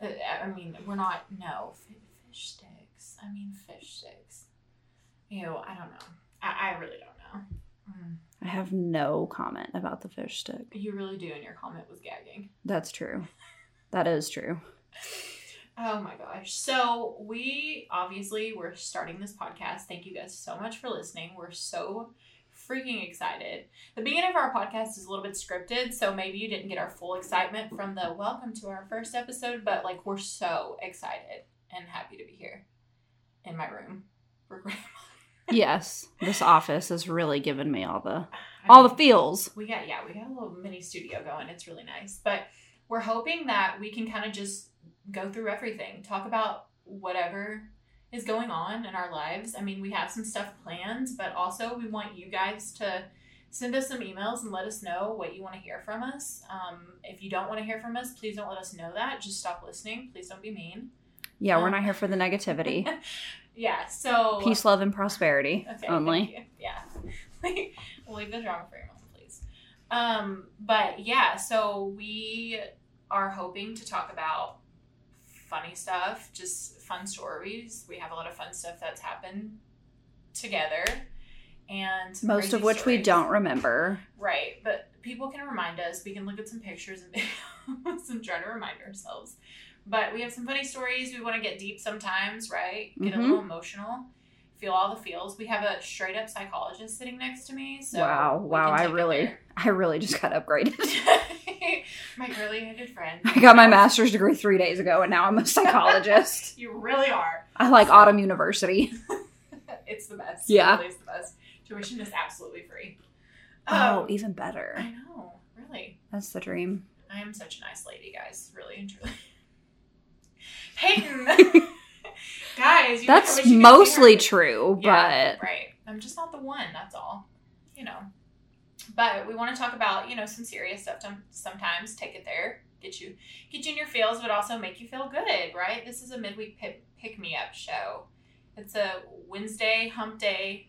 Uh, 0.00 0.44
I 0.44 0.46
mean, 0.54 0.78
we're 0.86 0.94
not, 0.94 1.24
no, 1.36 1.72
fish 1.88 2.50
sticks. 2.50 3.16
I 3.20 3.32
mean, 3.32 3.52
fish 3.66 3.94
sticks. 3.94 4.44
Ew, 5.28 5.56
I 5.56 5.74
don't 5.74 5.90
know. 5.90 6.06
I, 6.40 6.70
I 6.70 6.78
really 6.78 6.98
don't 6.98 7.18
know. 7.18 7.46
Mm. 7.90 8.14
I 8.42 8.46
have 8.46 8.72
no 8.72 9.26
comment 9.26 9.70
about 9.74 10.02
the 10.02 10.08
fish 10.08 10.38
stick. 10.38 10.66
You 10.70 10.92
really 10.92 11.16
do, 11.16 11.32
and 11.34 11.42
your 11.42 11.54
comment 11.54 11.90
was 11.90 11.98
gagging. 11.98 12.50
That's 12.64 12.92
true. 12.92 13.26
That 13.90 14.06
is 14.06 14.28
true. 14.28 14.60
Oh 15.78 16.00
my 16.00 16.14
gosh. 16.16 16.52
So, 16.52 17.16
we 17.20 17.88
obviously 17.90 18.52
we're 18.54 18.74
starting 18.74 19.18
this 19.18 19.32
podcast. 19.32 19.82
Thank 19.82 20.04
you 20.04 20.14
guys 20.14 20.36
so 20.38 20.58
much 20.58 20.78
for 20.78 20.90
listening. 20.90 21.30
We're 21.36 21.50
so 21.50 22.12
freaking 22.68 23.06
excited. 23.06 23.64
The 23.96 24.02
beginning 24.02 24.30
of 24.30 24.36
our 24.36 24.52
podcast 24.52 24.98
is 24.98 25.06
a 25.06 25.10
little 25.10 25.24
bit 25.24 25.32
scripted, 25.32 25.94
so 25.94 26.14
maybe 26.14 26.38
you 26.38 26.48
didn't 26.48 26.68
get 26.68 26.78
our 26.78 26.90
full 26.90 27.14
excitement 27.14 27.74
from 27.74 27.94
the 27.94 28.14
welcome 28.16 28.54
to 28.56 28.68
our 28.68 28.86
first 28.88 29.14
episode, 29.14 29.64
but 29.64 29.84
like 29.84 30.04
we're 30.04 30.18
so 30.18 30.76
excited 30.82 31.44
and 31.74 31.88
happy 31.88 32.16
to 32.18 32.24
be 32.24 32.32
here 32.32 32.66
in 33.44 33.56
my 33.56 33.68
room. 33.68 34.04
We're 34.48 34.62
yes, 35.50 36.06
this 36.20 36.42
office 36.42 36.90
has 36.90 37.08
really 37.08 37.40
given 37.40 37.70
me 37.70 37.84
all 37.84 38.00
the 38.00 38.28
I 38.64 38.68
all 38.68 38.82
the 38.82 38.94
feels. 38.94 39.50
we 39.56 39.66
got 39.66 39.88
yeah, 39.88 40.00
we 40.06 40.12
got 40.12 40.26
a 40.26 40.32
little 40.32 40.56
mini 40.62 40.82
studio 40.82 41.22
going. 41.24 41.48
It's 41.48 41.66
really 41.66 41.84
nice. 41.84 42.20
But 42.22 42.42
we're 42.88 43.00
hoping 43.00 43.46
that 43.46 43.78
we 43.80 43.90
can 43.90 44.10
kind 44.10 44.26
of 44.26 44.32
just 44.32 44.68
go 45.10 45.30
through 45.30 45.48
everything, 45.48 46.02
talk 46.02 46.26
about 46.26 46.66
whatever 46.84 47.62
is 48.12 48.24
going 48.24 48.50
on 48.50 48.84
in 48.84 48.94
our 48.94 49.10
lives. 49.10 49.54
I 49.58 49.62
mean, 49.62 49.80
we 49.80 49.90
have 49.92 50.10
some 50.10 50.24
stuff 50.24 50.48
planned, 50.62 51.08
but 51.16 51.34
also 51.34 51.76
we 51.78 51.88
want 51.88 52.16
you 52.16 52.26
guys 52.26 52.72
to 52.74 53.02
send 53.50 53.74
us 53.74 53.88
some 53.88 54.00
emails 54.00 54.42
and 54.42 54.50
let 54.50 54.66
us 54.66 54.82
know 54.82 55.12
what 55.16 55.34
you 55.34 55.42
want 55.42 55.54
to 55.54 55.60
hear 55.60 55.80
from 55.84 56.02
us. 56.02 56.42
Um, 56.50 56.94
if 57.04 57.22
you 57.22 57.30
don't 57.30 57.48
want 57.48 57.58
to 57.58 57.64
hear 57.64 57.80
from 57.80 57.96
us, 57.96 58.12
please 58.14 58.36
don't 58.36 58.48
let 58.48 58.58
us 58.58 58.74
know 58.74 58.90
that. 58.94 59.20
Just 59.20 59.40
stop 59.40 59.62
listening. 59.66 60.10
Please 60.12 60.28
don't 60.28 60.42
be 60.42 60.50
mean. 60.50 60.90
Yeah, 61.38 61.58
we're 61.58 61.66
Um, 61.66 61.72
not 61.72 61.84
here 61.84 61.94
for 61.94 62.06
the 62.06 62.16
negativity. 62.16 62.86
Yeah. 63.54 63.86
So 63.86 64.40
Peace, 64.42 64.64
love, 64.64 64.80
and 64.80 64.94
prosperity 64.94 65.66
Okay, 65.76 65.86
only. 65.86 66.48
Yeah. 66.58 66.78
we'll 68.06 68.16
leave 68.16 68.32
the 68.32 68.40
drama 68.40 68.64
for 68.70 68.76
your 68.78 68.86
mom, 68.86 69.02
please. 69.14 69.42
Um, 69.90 70.44
but 70.58 71.00
yeah, 71.00 71.36
so 71.36 71.92
we 71.94 72.58
are 73.10 73.28
hoping 73.28 73.74
to 73.74 73.84
talk 73.86 74.10
about 74.10 74.56
funny 75.52 75.74
stuff, 75.74 76.30
just 76.32 76.80
fun 76.80 77.06
stories. 77.06 77.84
We 77.88 77.98
have 77.98 78.10
a 78.10 78.14
lot 78.14 78.26
of 78.26 78.34
fun 78.34 78.54
stuff 78.54 78.80
that's 78.80 79.02
happened 79.02 79.58
together. 80.32 80.84
And 81.68 82.20
Most 82.22 82.54
of 82.54 82.62
which 82.62 82.86
we 82.86 82.96
don't 82.98 83.28
remember. 83.28 84.00
Right, 84.18 84.62
but 84.64 84.88
people 85.02 85.28
can 85.30 85.46
remind 85.46 85.78
us. 85.78 86.02
We 86.04 86.14
can 86.14 86.24
look 86.24 86.38
at 86.38 86.48
some 86.48 86.60
pictures 86.60 87.02
and 87.02 87.14
videos 87.84 88.08
and 88.10 88.24
try 88.24 88.40
to 88.40 88.48
remind 88.48 88.80
ourselves. 88.86 89.36
But 89.86 90.14
we 90.14 90.22
have 90.22 90.32
some 90.32 90.46
funny 90.46 90.64
stories. 90.64 91.12
We 91.12 91.20
want 91.22 91.36
to 91.36 91.42
get 91.42 91.58
deep 91.58 91.78
sometimes, 91.80 92.50
right? 92.50 92.92
Get 93.02 93.12
Mhm. 93.12 93.18
a 93.18 93.20
little 93.22 93.40
emotional, 93.40 94.06
feel 94.62 94.72
all 94.72 94.94
the 94.94 95.02
feels. 95.02 95.36
We 95.36 95.46
have 95.46 95.64
a 95.64 95.82
straight 95.82 96.16
up 96.16 96.28
psychologist 96.30 96.96
sitting 96.96 97.18
next 97.18 97.48
to 97.48 97.52
me. 97.52 97.82
So 97.82 97.98
wow, 97.98 98.38
wow, 98.38 98.70
I 98.70 98.84
really. 98.84 99.28
I 99.56 99.68
really 99.70 99.98
just 99.98 100.22
got 100.22 100.32
upgraded. 100.32 100.78
my 102.16 102.28
curly 102.28 102.60
headed 102.60 102.90
friend. 102.90 103.20
I 103.24 103.40
got 103.40 103.56
my 103.56 103.66
master's 103.66 104.12
degree 104.12 104.34
three 104.36 104.58
days 104.58 104.78
ago, 104.78 105.02
and 105.02 105.10
now 105.10 105.24
I'm 105.24 105.36
a 105.36 105.44
psychologist. 105.44 106.56
You 106.62 106.70
really 106.72 107.10
are. 107.10 107.44
I 107.56 107.68
like 107.70 107.88
Autumn 107.90 108.18
University. 108.18 108.92
It's 109.84 110.06
the 110.06 110.16
best. 110.16 110.48
Yeah. 110.48 110.74
It 110.74 110.76
really 110.78 110.88
is 110.88 110.96
the 110.96 111.04
best. 111.04 111.34
Tuition 111.68 112.00
is 112.00 112.10
absolutely 112.12 112.62
free. 112.62 112.98
Oh, 113.66 114.02
Um, 114.02 114.06
even 114.08 114.32
better. 114.32 114.74
I 114.78 114.90
know. 114.90 115.32
Really. 115.58 115.98
That's 116.10 116.30
the 116.30 116.40
dream. 116.40 116.86
I 117.12 117.20
am 117.20 117.34
such 117.34 117.58
a 117.58 117.60
nice 117.62 117.84
lady, 117.86 118.12
guys. 118.16 118.52
Really 118.56 118.76
and 118.76 118.88
truly. 118.88 119.12
Peyton! 120.76 121.68
guys, 122.56 123.04
That's 123.06 123.46
mostly 123.46 124.16
true, 124.16 124.78
Yeah, 124.82 125.36
but 125.36 125.42
right. 125.42 125.68
I'm 125.86 126.00
just 126.00 126.16
not 126.16 126.32
the 126.32 126.38
one. 126.38 126.66
That's 126.72 126.94
all. 126.94 127.28
You 127.76 127.84
know. 127.84 127.98
But 128.96 129.26
we 129.28 129.34
want 129.34 129.54
to 129.54 129.60
talk 129.60 129.74
about 129.74 130.08
you 130.10 130.16
know 130.16 130.26
some 130.26 130.44
serious 130.44 130.82
stuff. 130.82 131.04
Sometimes 131.30 131.94
take 131.94 132.14
it 132.14 132.24
there, 132.24 132.62
get 132.80 133.00
you 133.00 133.14
get 133.50 133.64
you 133.64 133.72
in 133.72 133.78
your 133.78 133.86
feels, 133.86 134.20
but 134.20 134.30
also 134.30 134.58
make 134.58 134.80
you 134.80 134.88
feel 134.88 135.08
good. 135.08 135.54
Right. 135.56 135.82
This 135.86 136.02
is 136.02 136.10
a 136.10 136.18
midweek 136.18 136.58
pick, 136.58 136.84
pick 137.00 137.18
me 137.18 137.36
up 137.36 137.54
show. 137.54 138.04
It's 138.56 138.74
a 138.74 139.02
Wednesday 139.28 139.88
hump 139.94 140.18
day, 140.18 140.68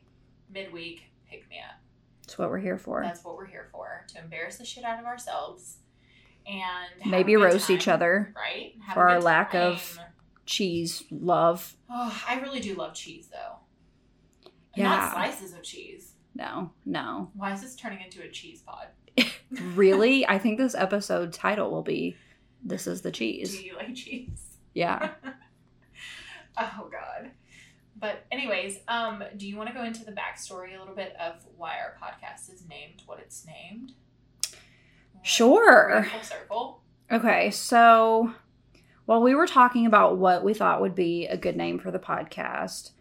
midweek 0.53 1.01
pick 1.29 1.49
me 1.49 1.57
up. 1.59 1.75
that's 2.21 2.37
what 2.37 2.49
we're 2.49 2.59
here 2.59 2.77
for. 2.77 3.01
That's 3.03 3.23
what 3.25 3.35
we're 3.35 3.47
here 3.47 3.67
for 3.71 4.05
to 4.09 4.19
embarrass 4.19 4.57
the 4.57 4.65
shit 4.65 4.83
out 4.83 4.99
of 4.99 5.05
ourselves 5.05 5.77
and 6.45 7.09
Maybe 7.09 7.35
roast 7.35 7.69
each 7.69 7.87
other 7.87 8.33
right? 8.35 8.73
Have 8.85 8.93
for 8.93 9.09
our 9.09 9.19
lack 9.21 9.53
of- 9.55 9.95
time. 9.97 10.05
Cheese, 10.45 11.03
love. 11.11 11.75
Oh, 11.89 12.23
I 12.27 12.39
really 12.39 12.59
do 12.59 12.75
love 12.75 12.93
cheese 12.93 13.29
though. 13.31 13.57
Yeah. 14.75 14.89
Not 14.89 15.11
slices 15.13 15.53
of 15.53 15.63
cheese. 15.63 16.13
No, 16.35 16.71
no. 16.85 17.29
Why 17.35 17.53
is 17.53 17.61
this 17.61 17.75
turning 17.75 18.01
into 18.01 18.21
a 18.21 18.29
cheese 18.29 18.61
pod? 18.61 18.87
Really? 19.75 20.27
I 20.27 20.39
think 20.39 20.57
this 20.57 20.73
episode 20.73 21.31
title 21.31 21.69
will 21.69 21.83
be 21.83 22.15
This 22.63 22.87
is 22.87 23.01
the 23.03 23.11
Cheese. 23.11 23.55
Do 23.55 23.63
you 23.63 23.75
like 23.75 23.93
cheese? 23.93 24.57
Yeah. 24.73 25.11
Oh 26.55 26.87
God. 26.91 27.31
But 27.99 28.25
anyways, 28.31 28.79
um, 28.87 29.23
do 29.37 29.47
you 29.47 29.57
want 29.57 29.69
to 29.69 29.75
go 29.75 29.83
into 29.83 30.05
the 30.05 30.11
backstory 30.11 30.75
a 30.75 30.79
little 30.79 30.93
bit 30.95 31.15
of 31.19 31.43
why 31.57 31.77
our 31.77 31.95
podcast 32.01 32.53
is 32.53 32.63
named 32.69 33.01
what 33.07 33.19
it's 33.19 33.45
named? 33.45 33.93
Sure. 35.23 36.05
Full 36.11 36.21
circle. 36.21 36.81
Okay, 37.11 37.49
so 37.49 38.33
while 39.05 39.21
we 39.21 39.35
were 39.35 39.47
talking 39.47 39.85
about 39.85 40.17
what 40.17 40.43
we 40.43 40.53
thought 40.53 40.81
would 40.81 40.95
be 40.95 41.27
a 41.27 41.37
good 41.37 41.57
name 41.57 41.79
for 41.79 41.91
the 41.91 41.99
podcast, 41.99 42.91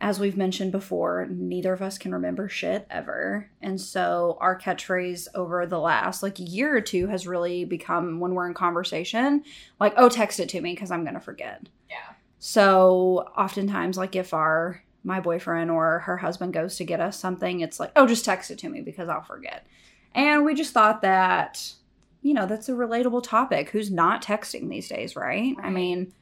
as 0.00 0.20
we've 0.20 0.36
mentioned 0.36 0.70
before, 0.72 1.26
neither 1.30 1.72
of 1.72 1.80
us 1.80 1.98
can 1.98 2.12
remember 2.12 2.48
shit 2.48 2.86
ever. 2.90 3.48
And 3.62 3.80
so 3.80 4.36
our 4.40 4.58
catchphrase 4.58 5.28
over 5.34 5.66
the 5.66 5.78
last 5.78 6.22
like 6.22 6.36
year 6.38 6.76
or 6.76 6.80
two 6.80 7.06
has 7.06 7.26
really 7.26 7.64
become 7.64 8.20
when 8.20 8.34
we're 8.34 8.46
in 8.46 8.54
conversation, 8.54 9.44
like, 9.80 9.94
oh, 9.96 10.08
text 10.08 10.40
it 10.40 10.48
to 10.50 10.60
me 10.60 10.74
because 10.74 10.90
I'm 10.90 11.04
going 11.04 11.14
to 11.14 11.20
forget. 11.20 11.68
Yeah. 11.88 12.14
So 12.38 13.30
oftentimes, 13.36 13.96
like 13.96 14.14
if 14.14 14.34
our 14.34 14.82
my 15.04 15.20
boyfriend 15.20 15.70
or 15.70 16.00
her 16.00 16.16
husband 16.16 16.52
goes 16.52 16.76
to 16.76 16.84
get 16.84 17.00
us 17.00 17.18
something, 17.18 17.60
it's 17.60 17.78
like, 17.78 17.92
oh, 17.96 18.06
just 18.06 18.24
text 18.24 18.50
it 18.50 18.58
to 18.58 18.68
me 18.68 18.80
because 18.80 19.08
I'll 19.08 19.22
forget. 19.22 19.66
And 20.14 20.44
we 20.44 20.54
just 20.54 20.72
thought 20.72 21.02
that, 21.02 21.72
you 22.24 22.32
know, 22.32 22.46
that's 22.46 22.70
a 22.70 22.72
relatable 22.72 23.22
topic. 23.22 23.68
Who's 23.68 23.90
not 23.90 24.24
texting 24.24 24.70
these 24.70 24.88
days, 24.88 25.14
right? 25.14 25.54
I 25.62 25.68
mean, 25.68 26.12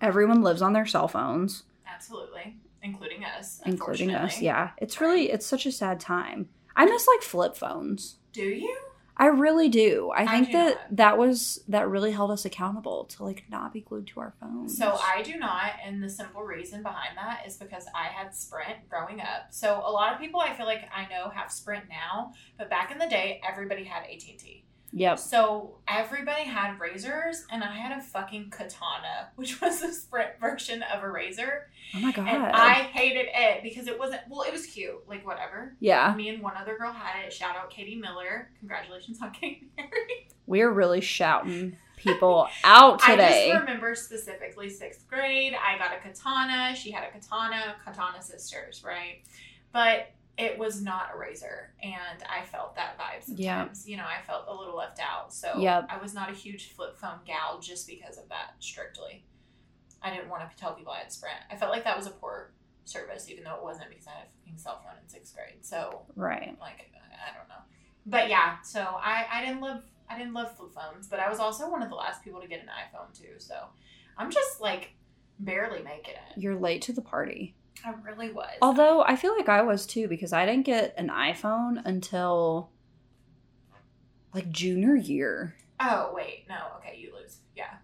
everyone 0.00 0.40
lives 0.40 0.62
on 0.62 0.72
their 0.72 0.86
cell 0.86 1.08
phones, 1.08 1.64
Absolutely. 1.92 2.56
Including 2.80 3.24
us. 3.24 3.60
including 3.66 4.14
us. 4.14 4.40
Yeah, 4.40 4.70
it's 4.78 5.00
really 5.00 5.30
it's 5.32 5.44
such 5.44 5.66
a 5.66 5.72
sad 5.72 5.98
time. 5.98 6.48
I 6.76 6.86
miss 6.86 7.08
like 7.08 7.22
flip 7.22 7.56
phones. 7.56 8.18
Do 8.32 8.44
you? 8.44 8.78
I 9.16 9.26
really 9.26 9.68
do. 9.68 10.12
I 10.14 10.22
I 10.22 10.26
think 10.28 10.46
do 10.46 10.52
that 10.52 10.74
not. 10.74 10.96
that 10.96 11.18
was 11.18 11.60
that 11.66 11.88
really 11.88 12.12
held 12.12 12.30
us 12.30 12.44
accountable 12.44 13.06
to 13.06 13.24
like 13.24 13.42
not 13.50 13.72
be 13.72 13.80
glued 13.80 14.06
to 14.08 14.20
our 14.20 14.34
phones. 14.40 14.78
So 14.78 14.96
I 14.96 15.22
do 15.22 15.36
not, 15.36 15.72
and 15.84 16.00
the 16.00 16.08
simple 16.08 16.44
reason 16.44 16.84
behind 16.84 17.16
that 17.16 17.42
is 17.44 17.56
because 17.56 17.86
I 17.96 18.04
had 18.04 18.32
Sprint 18.32 18.88
growing 18.88 19.20
up. 19.20 19.48
So 19.50 19.82
a 19.84 19.90
lot 19.90 20.12
of 20.12 20.20
people 20.20 20.38
I 20.38 20.54
feel 20.54 20.66
like 20.66 20.88
I 20.94 21.08
know 21.12 21.30
have 21.30 21.50
Sprint 21.50 21.86
now, 21.88 22.32
but 22.56 22.70
back 22.70 22.92
in 22.92 22.98
the 22.98 23.08
day, 23.08 23.40
everybody 23.44 23.82
had 23.82 24.04
AT 24.04 24.22
and 24.30 24.38
T. 24.38 24.64
Yep. 24.92 25.18
So 25.18 25.76
everybody 25.86 26.44
had 26.44 26.78
RAZRs, 26.78 27.42
and 27.50 27.62
I 27.62 27.74
had 27.76 27.96
a 27.98 28.00
fucking 28.00 28.50
katana, 28.50 29.28
which 29.36 29.60
was 29.60 29.80
the 29.80 29.92
Sprint 29.92 30.40
version 30.40 30.82
of 30.94 31.02
a 31.02 31.06
RAZR, 31.06 31.60
Oh 31.94 32.00
my 32.00 32.10
god. 32.12 32.26
and 32.26 32.42
I 32.44 32.72
hated 32.74 33.26
it 33.34 33.62
because 33.62 33.86
it 33.86 33.98
wasn't. 33.98 34.22
Well, 34.28 34.42
it 34.42 34.52
was 34.52 34.66
cute, 34.66 35.06
like 35.08 35.26
whatever. 35.26 35.74
yeah. 35.80 36.14
Me 36.16 36.28
and 36.30 36.42
one 36.42 36.56
other 36.56 36.76
girl 36.78 36.92
had 36.92 37.24
it. 37.26 37.32
Shout 37.32 37.56
out 37.56 37.70
Katie 37.70 37.96
Miller. 37.96 38.50
Congratulations 38.60 39.18
on 39.22 39.30
getting 39.40 39.68
married. 39.76 40.28
We're 40.46 40.70
really 40.70 41.02
shouting 41.02 41.76
people 41.96 42.48
out 42.64 43.00
today. 43.00 43.50
I 43.50 43.52
just 43.52 43.60
remember 43.60 43.94
specifically 43.94 44.70
sixth 44.70 45.06
grade. 45.08 45.54
I 45.54 45.76
got 45.76 45.92
a 45.94 45.98
katana. 46.00 46.74
She 46.74 46.90
had 46.90 47.04
a 47.04 47.10
katana. 47.10 47.76
Katana 47.84 48.22
sisters, 48.22 48.82
right? 48.86 49.20
But 49.72 50.12
it 50.38 50.56
was 50.56 50.80
not 50.80 51.10
a 51.12 51.18
RAZR, 51.18 51.66
and 51.82 52.22
I 52.30 52.44
felt 52.46 52.76
that 52.76 52.96
vibe 52.96 53.24
Yeah. 53.36 53.58
sometimes. 53.58 53.88
You 53.88 53.96
know, 53.96 54.04
I 54.06 54.22
felt 54.24 54.44
a 54.46 54.54
little 54.54 54.76
left 54.76 55.00
out. 55.00 55.34
So 55.34 55.58
Yep. 55.58 55.86
I 55.90 55.98
was 55.98 56.14
not 56.14 56.30
a 56.30 56.32
huge 56.32 56.72
flip 56.72 56.96
phone 56.96 57.18
gal 57.26 57.58
just 57.60 57.86
because 57.88 58.16
of 58.18 58.28
that. 58.28 58.54
Strictly, 58.60 59.24
I 60.00 60.10
didn't 60.14 60.28
want 60.28 60.48
to 60.48 60.56
tell 60.56 60.74
people 60.74 60.92
I 60.92 60.98
had 61.00 61.12
Sprint. 61.12 61.38
I 61.50 61.56
felt 61.56 61.72
like 61.72 61.82
that 61.84 61.96
was 61.96 62.06
a 62.06 62.10
poor 62.12 62.52
service, 62.84 63.28
even 63.28 63.42
though 63.44 63.56
it 63.56 63.62
wasn't 63.62 63.88
because 63.90 64.06
I 64.06 64.12
had 64.12 64.26
a 64.28 64.38
fucking 64.38 64.58
cell 64.58 64.80
phone 64.82 64.94
in 65.02 65.08
sixth 65.08 65.34
grade. 65.34 65.64
So 65.66 66.06
right. 66.14 66.56
like 66.60 66.88
I 67.12 67.36
don't 67.36 67.48
know. 67.48 67.62
But 68.06 68.28
yeah, 68.28 68.60
so 68.62 68.80
I 68.80 69.26
I 69.30 69.44
didn't 69.44 69.60
love 69.60 69.82
I 70.08 70.16
didn't 70.16 70.32
love 70.34 70.56
flip 70.56 70.72
phones, 70.72 71.08
but 71.08 71.18
I 71.20 71.28
was 71.28 71.40
also 71.40 71.68
one 71.68 71.82
of 71.82 71.90
the 71.90 71.96
last 71.96 72.22
people 72.22 72.40
to 72.40 72.46
get 72.46 72.60
an 72.62 72.68
iPhone 72.68 73.12
too. 73.12 73.34
So 73.38 73.56
I'm 74.16 74.30
just 74.30 74.60
like 74.60 74.92
barely 75.40 75.82
making 75.82 76.14
it. 76.14 76.38
You're 76.40 76.54
late 76.54 76.82
to 76.82 76.92
the 76.92 77.02
party. 77.02 77.56
I 77.84 77.92
really 78.04 78.32
was. 78.32 78.48
Although 78.62 79.02
I 79.02 79.16
feel 79.16 79.36
like 79.36 79.48
I 79.48 79.62
was 79.62 79.86
too 79.86 80.08
because 80.08 80.32
I 80.32 80.44
didn't 80.46 80.66
get 80.66 80.94
an 80.98 81.08
iPhone 81.08 81.80
until 81.84 82.70
like 84.34 84.50
junior 84.50 84.94
year. 84.94 85.54
oh 85.80 86.10
wait, 86.14 86.44
no, 86.48 86.56
okay, 86.78 86.96
you 86.98 87.12
lose. 87.14 87.38
Yeah. 87.56 87.74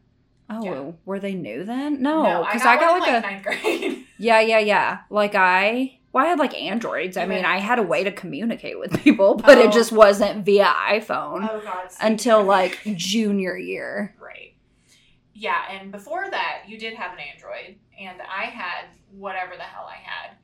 Oh, 0.51 0.63
Yeah. 0.63 0.93
were 1.05 1.19
they 1.19 1.35
new 1.35 1.65
then? 1.65 2.03
No, 2.03 2.45
because 2.45 2.63
I 2.67 2.75
I 2.75 2.77
got, 2.81 3.01
like, 3.01 3.09
in, 3.09 3.15
a 3.15 3.21
ninth 3.21 3.43
grade. 3.43 4.05
yeah, 4.19 4.41
yeah, 4.41 4.59
yeah. 4.59 4.99
Like 5.09 5.35
I, 5.35 5.99
well, 6.13 6.25
I 6.25 6.29
had 6.29 6.39
like 6.39 6.55
Androids. 6.55 7.17
I 7.17 7.25
mean, 7.27 7.45
I 7.47 7.59
had 7.59 7.79
a 7.79 7.83
way 7.83 8.05
to 8.05 8.13
communicate 8.13 8.79
with 8.79 8.93
people, 9.03 9.37
but 9.37 9.57
Oh. 9.59 9.63
it 9.63 9.73
just 9.73 9.91
wasn't 9.91 10.45
via 10.45 10.67
iPhone 10.67 11.49
oh 11.51 11.61
god. 11.65 11.89
until 12.01 12.43
like 12.43 12.79
junior 12.95 13.57
year. 13.57 14.15
Right. 14.21 14.55
Yeah, 15.33 15.63
and 15.71 15.91
before 15.91 16.27
that, 16.31 16.65
you 16.69 16.79
did 16.79 16.95
have 16.95 17.13
an 17.13 17.19
Android, 17.21 17.77
and 18.01 18.21
I 18.23 18.45
had 18.45 18.87
whatever 19.11 19.57
the 19.57 19.63
hell 19.63 19.89
I 19.91 19.97
had. 19.97 20.37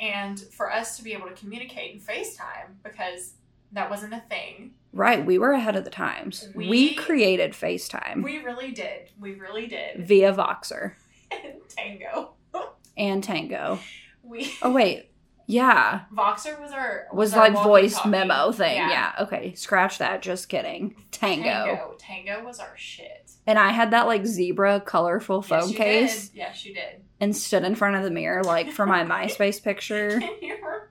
And 0.00 0.38
for 0.52 0.70
us 0.72 0.96
to 0.96 1.04
be 1.04 1.12
able 1.12 1.28
to 1.28 1.34
communicate 1.34 1.94
and 1.94 2.02
FaceTime, 2.02 2.74
because 2.82 3.34
that 3.72 3.88
wasn't 3.90 4.14
a 4.14 4.22
thing, 4.28 4.72
Right, 4.92 5.26
we 5.26 5.38
were 5.38 5.50
ahead 5.50 5.74
of 5.74 5.82
the 5.84 5.90
times. 5.90 6.48
We, 6.54 6.68
We- 6.68 6.94
created 6.94 7.52
FaceTime 7.52 8.22
we 8.22 8.38
really 8.38 8.70
did. 8.70 9.10
We 9.18 9.34
really 9.34 9.66
did. 9.66 10.06
via 10.06 10.32
Voxer 10.32 10.92
and 11.32 11.54
Tango. 11.68 12.34
and 12.96 13.22
Tango. 13.24 13.78
We 14.22 14.52
Oh 14.62 14.72
wait, 14.72 15.10
Yeah. 15.46 16.02
Voxer 16.14 16.60
was 16.60 16.72
our 16.72 17.06
Was 17.12 17.34
our 17.34 17.50
like 17.50 17.62
voice 17.64 18.04
memo 18.06 18.52
thing. 18.52 18.76
Yeah. 18.76 19.12
Okay. 19.20 19.54
Scratch 19.54 19.98
that. 19.98 20.22
Just 20.22 20.48
kidding. 20.48 20.96
Tango. 21.10 21.44
Tango. 21.44 21.94
Tango 21.98 22.44
was 22.44 22.60
our 22.60 22.74
shit. 22.76 23.30
And 23.46 23.58
I 23.58 23.70
had 23.70 23.90
that 23.90 24.06
like 24.06 24.26
zebra 24.26 24.80
colorful 24.80 25.42
phone 25.42 25.68
yes, 25.68 25.76
case 25.76 26.28
Did. 26.28 26.38
Yes, 26.38 26.64
you 26.64 26.74
did. 26.74 27.02
and 27.20 27.36
stood 27.36 27.62
in 27.64 27.74
front 27.74 27.96
of 27.96 28.02
the 28.02 28.10
mirror 28.10 28.42
like 28.42 28.70
for 28.70 28.86
my 28.86 29.04
MySpace 29.04 29.62
picture. 29.62 30.10
Can 30.20 30.30
you 30.40 30.54
remember? 30.54 30.90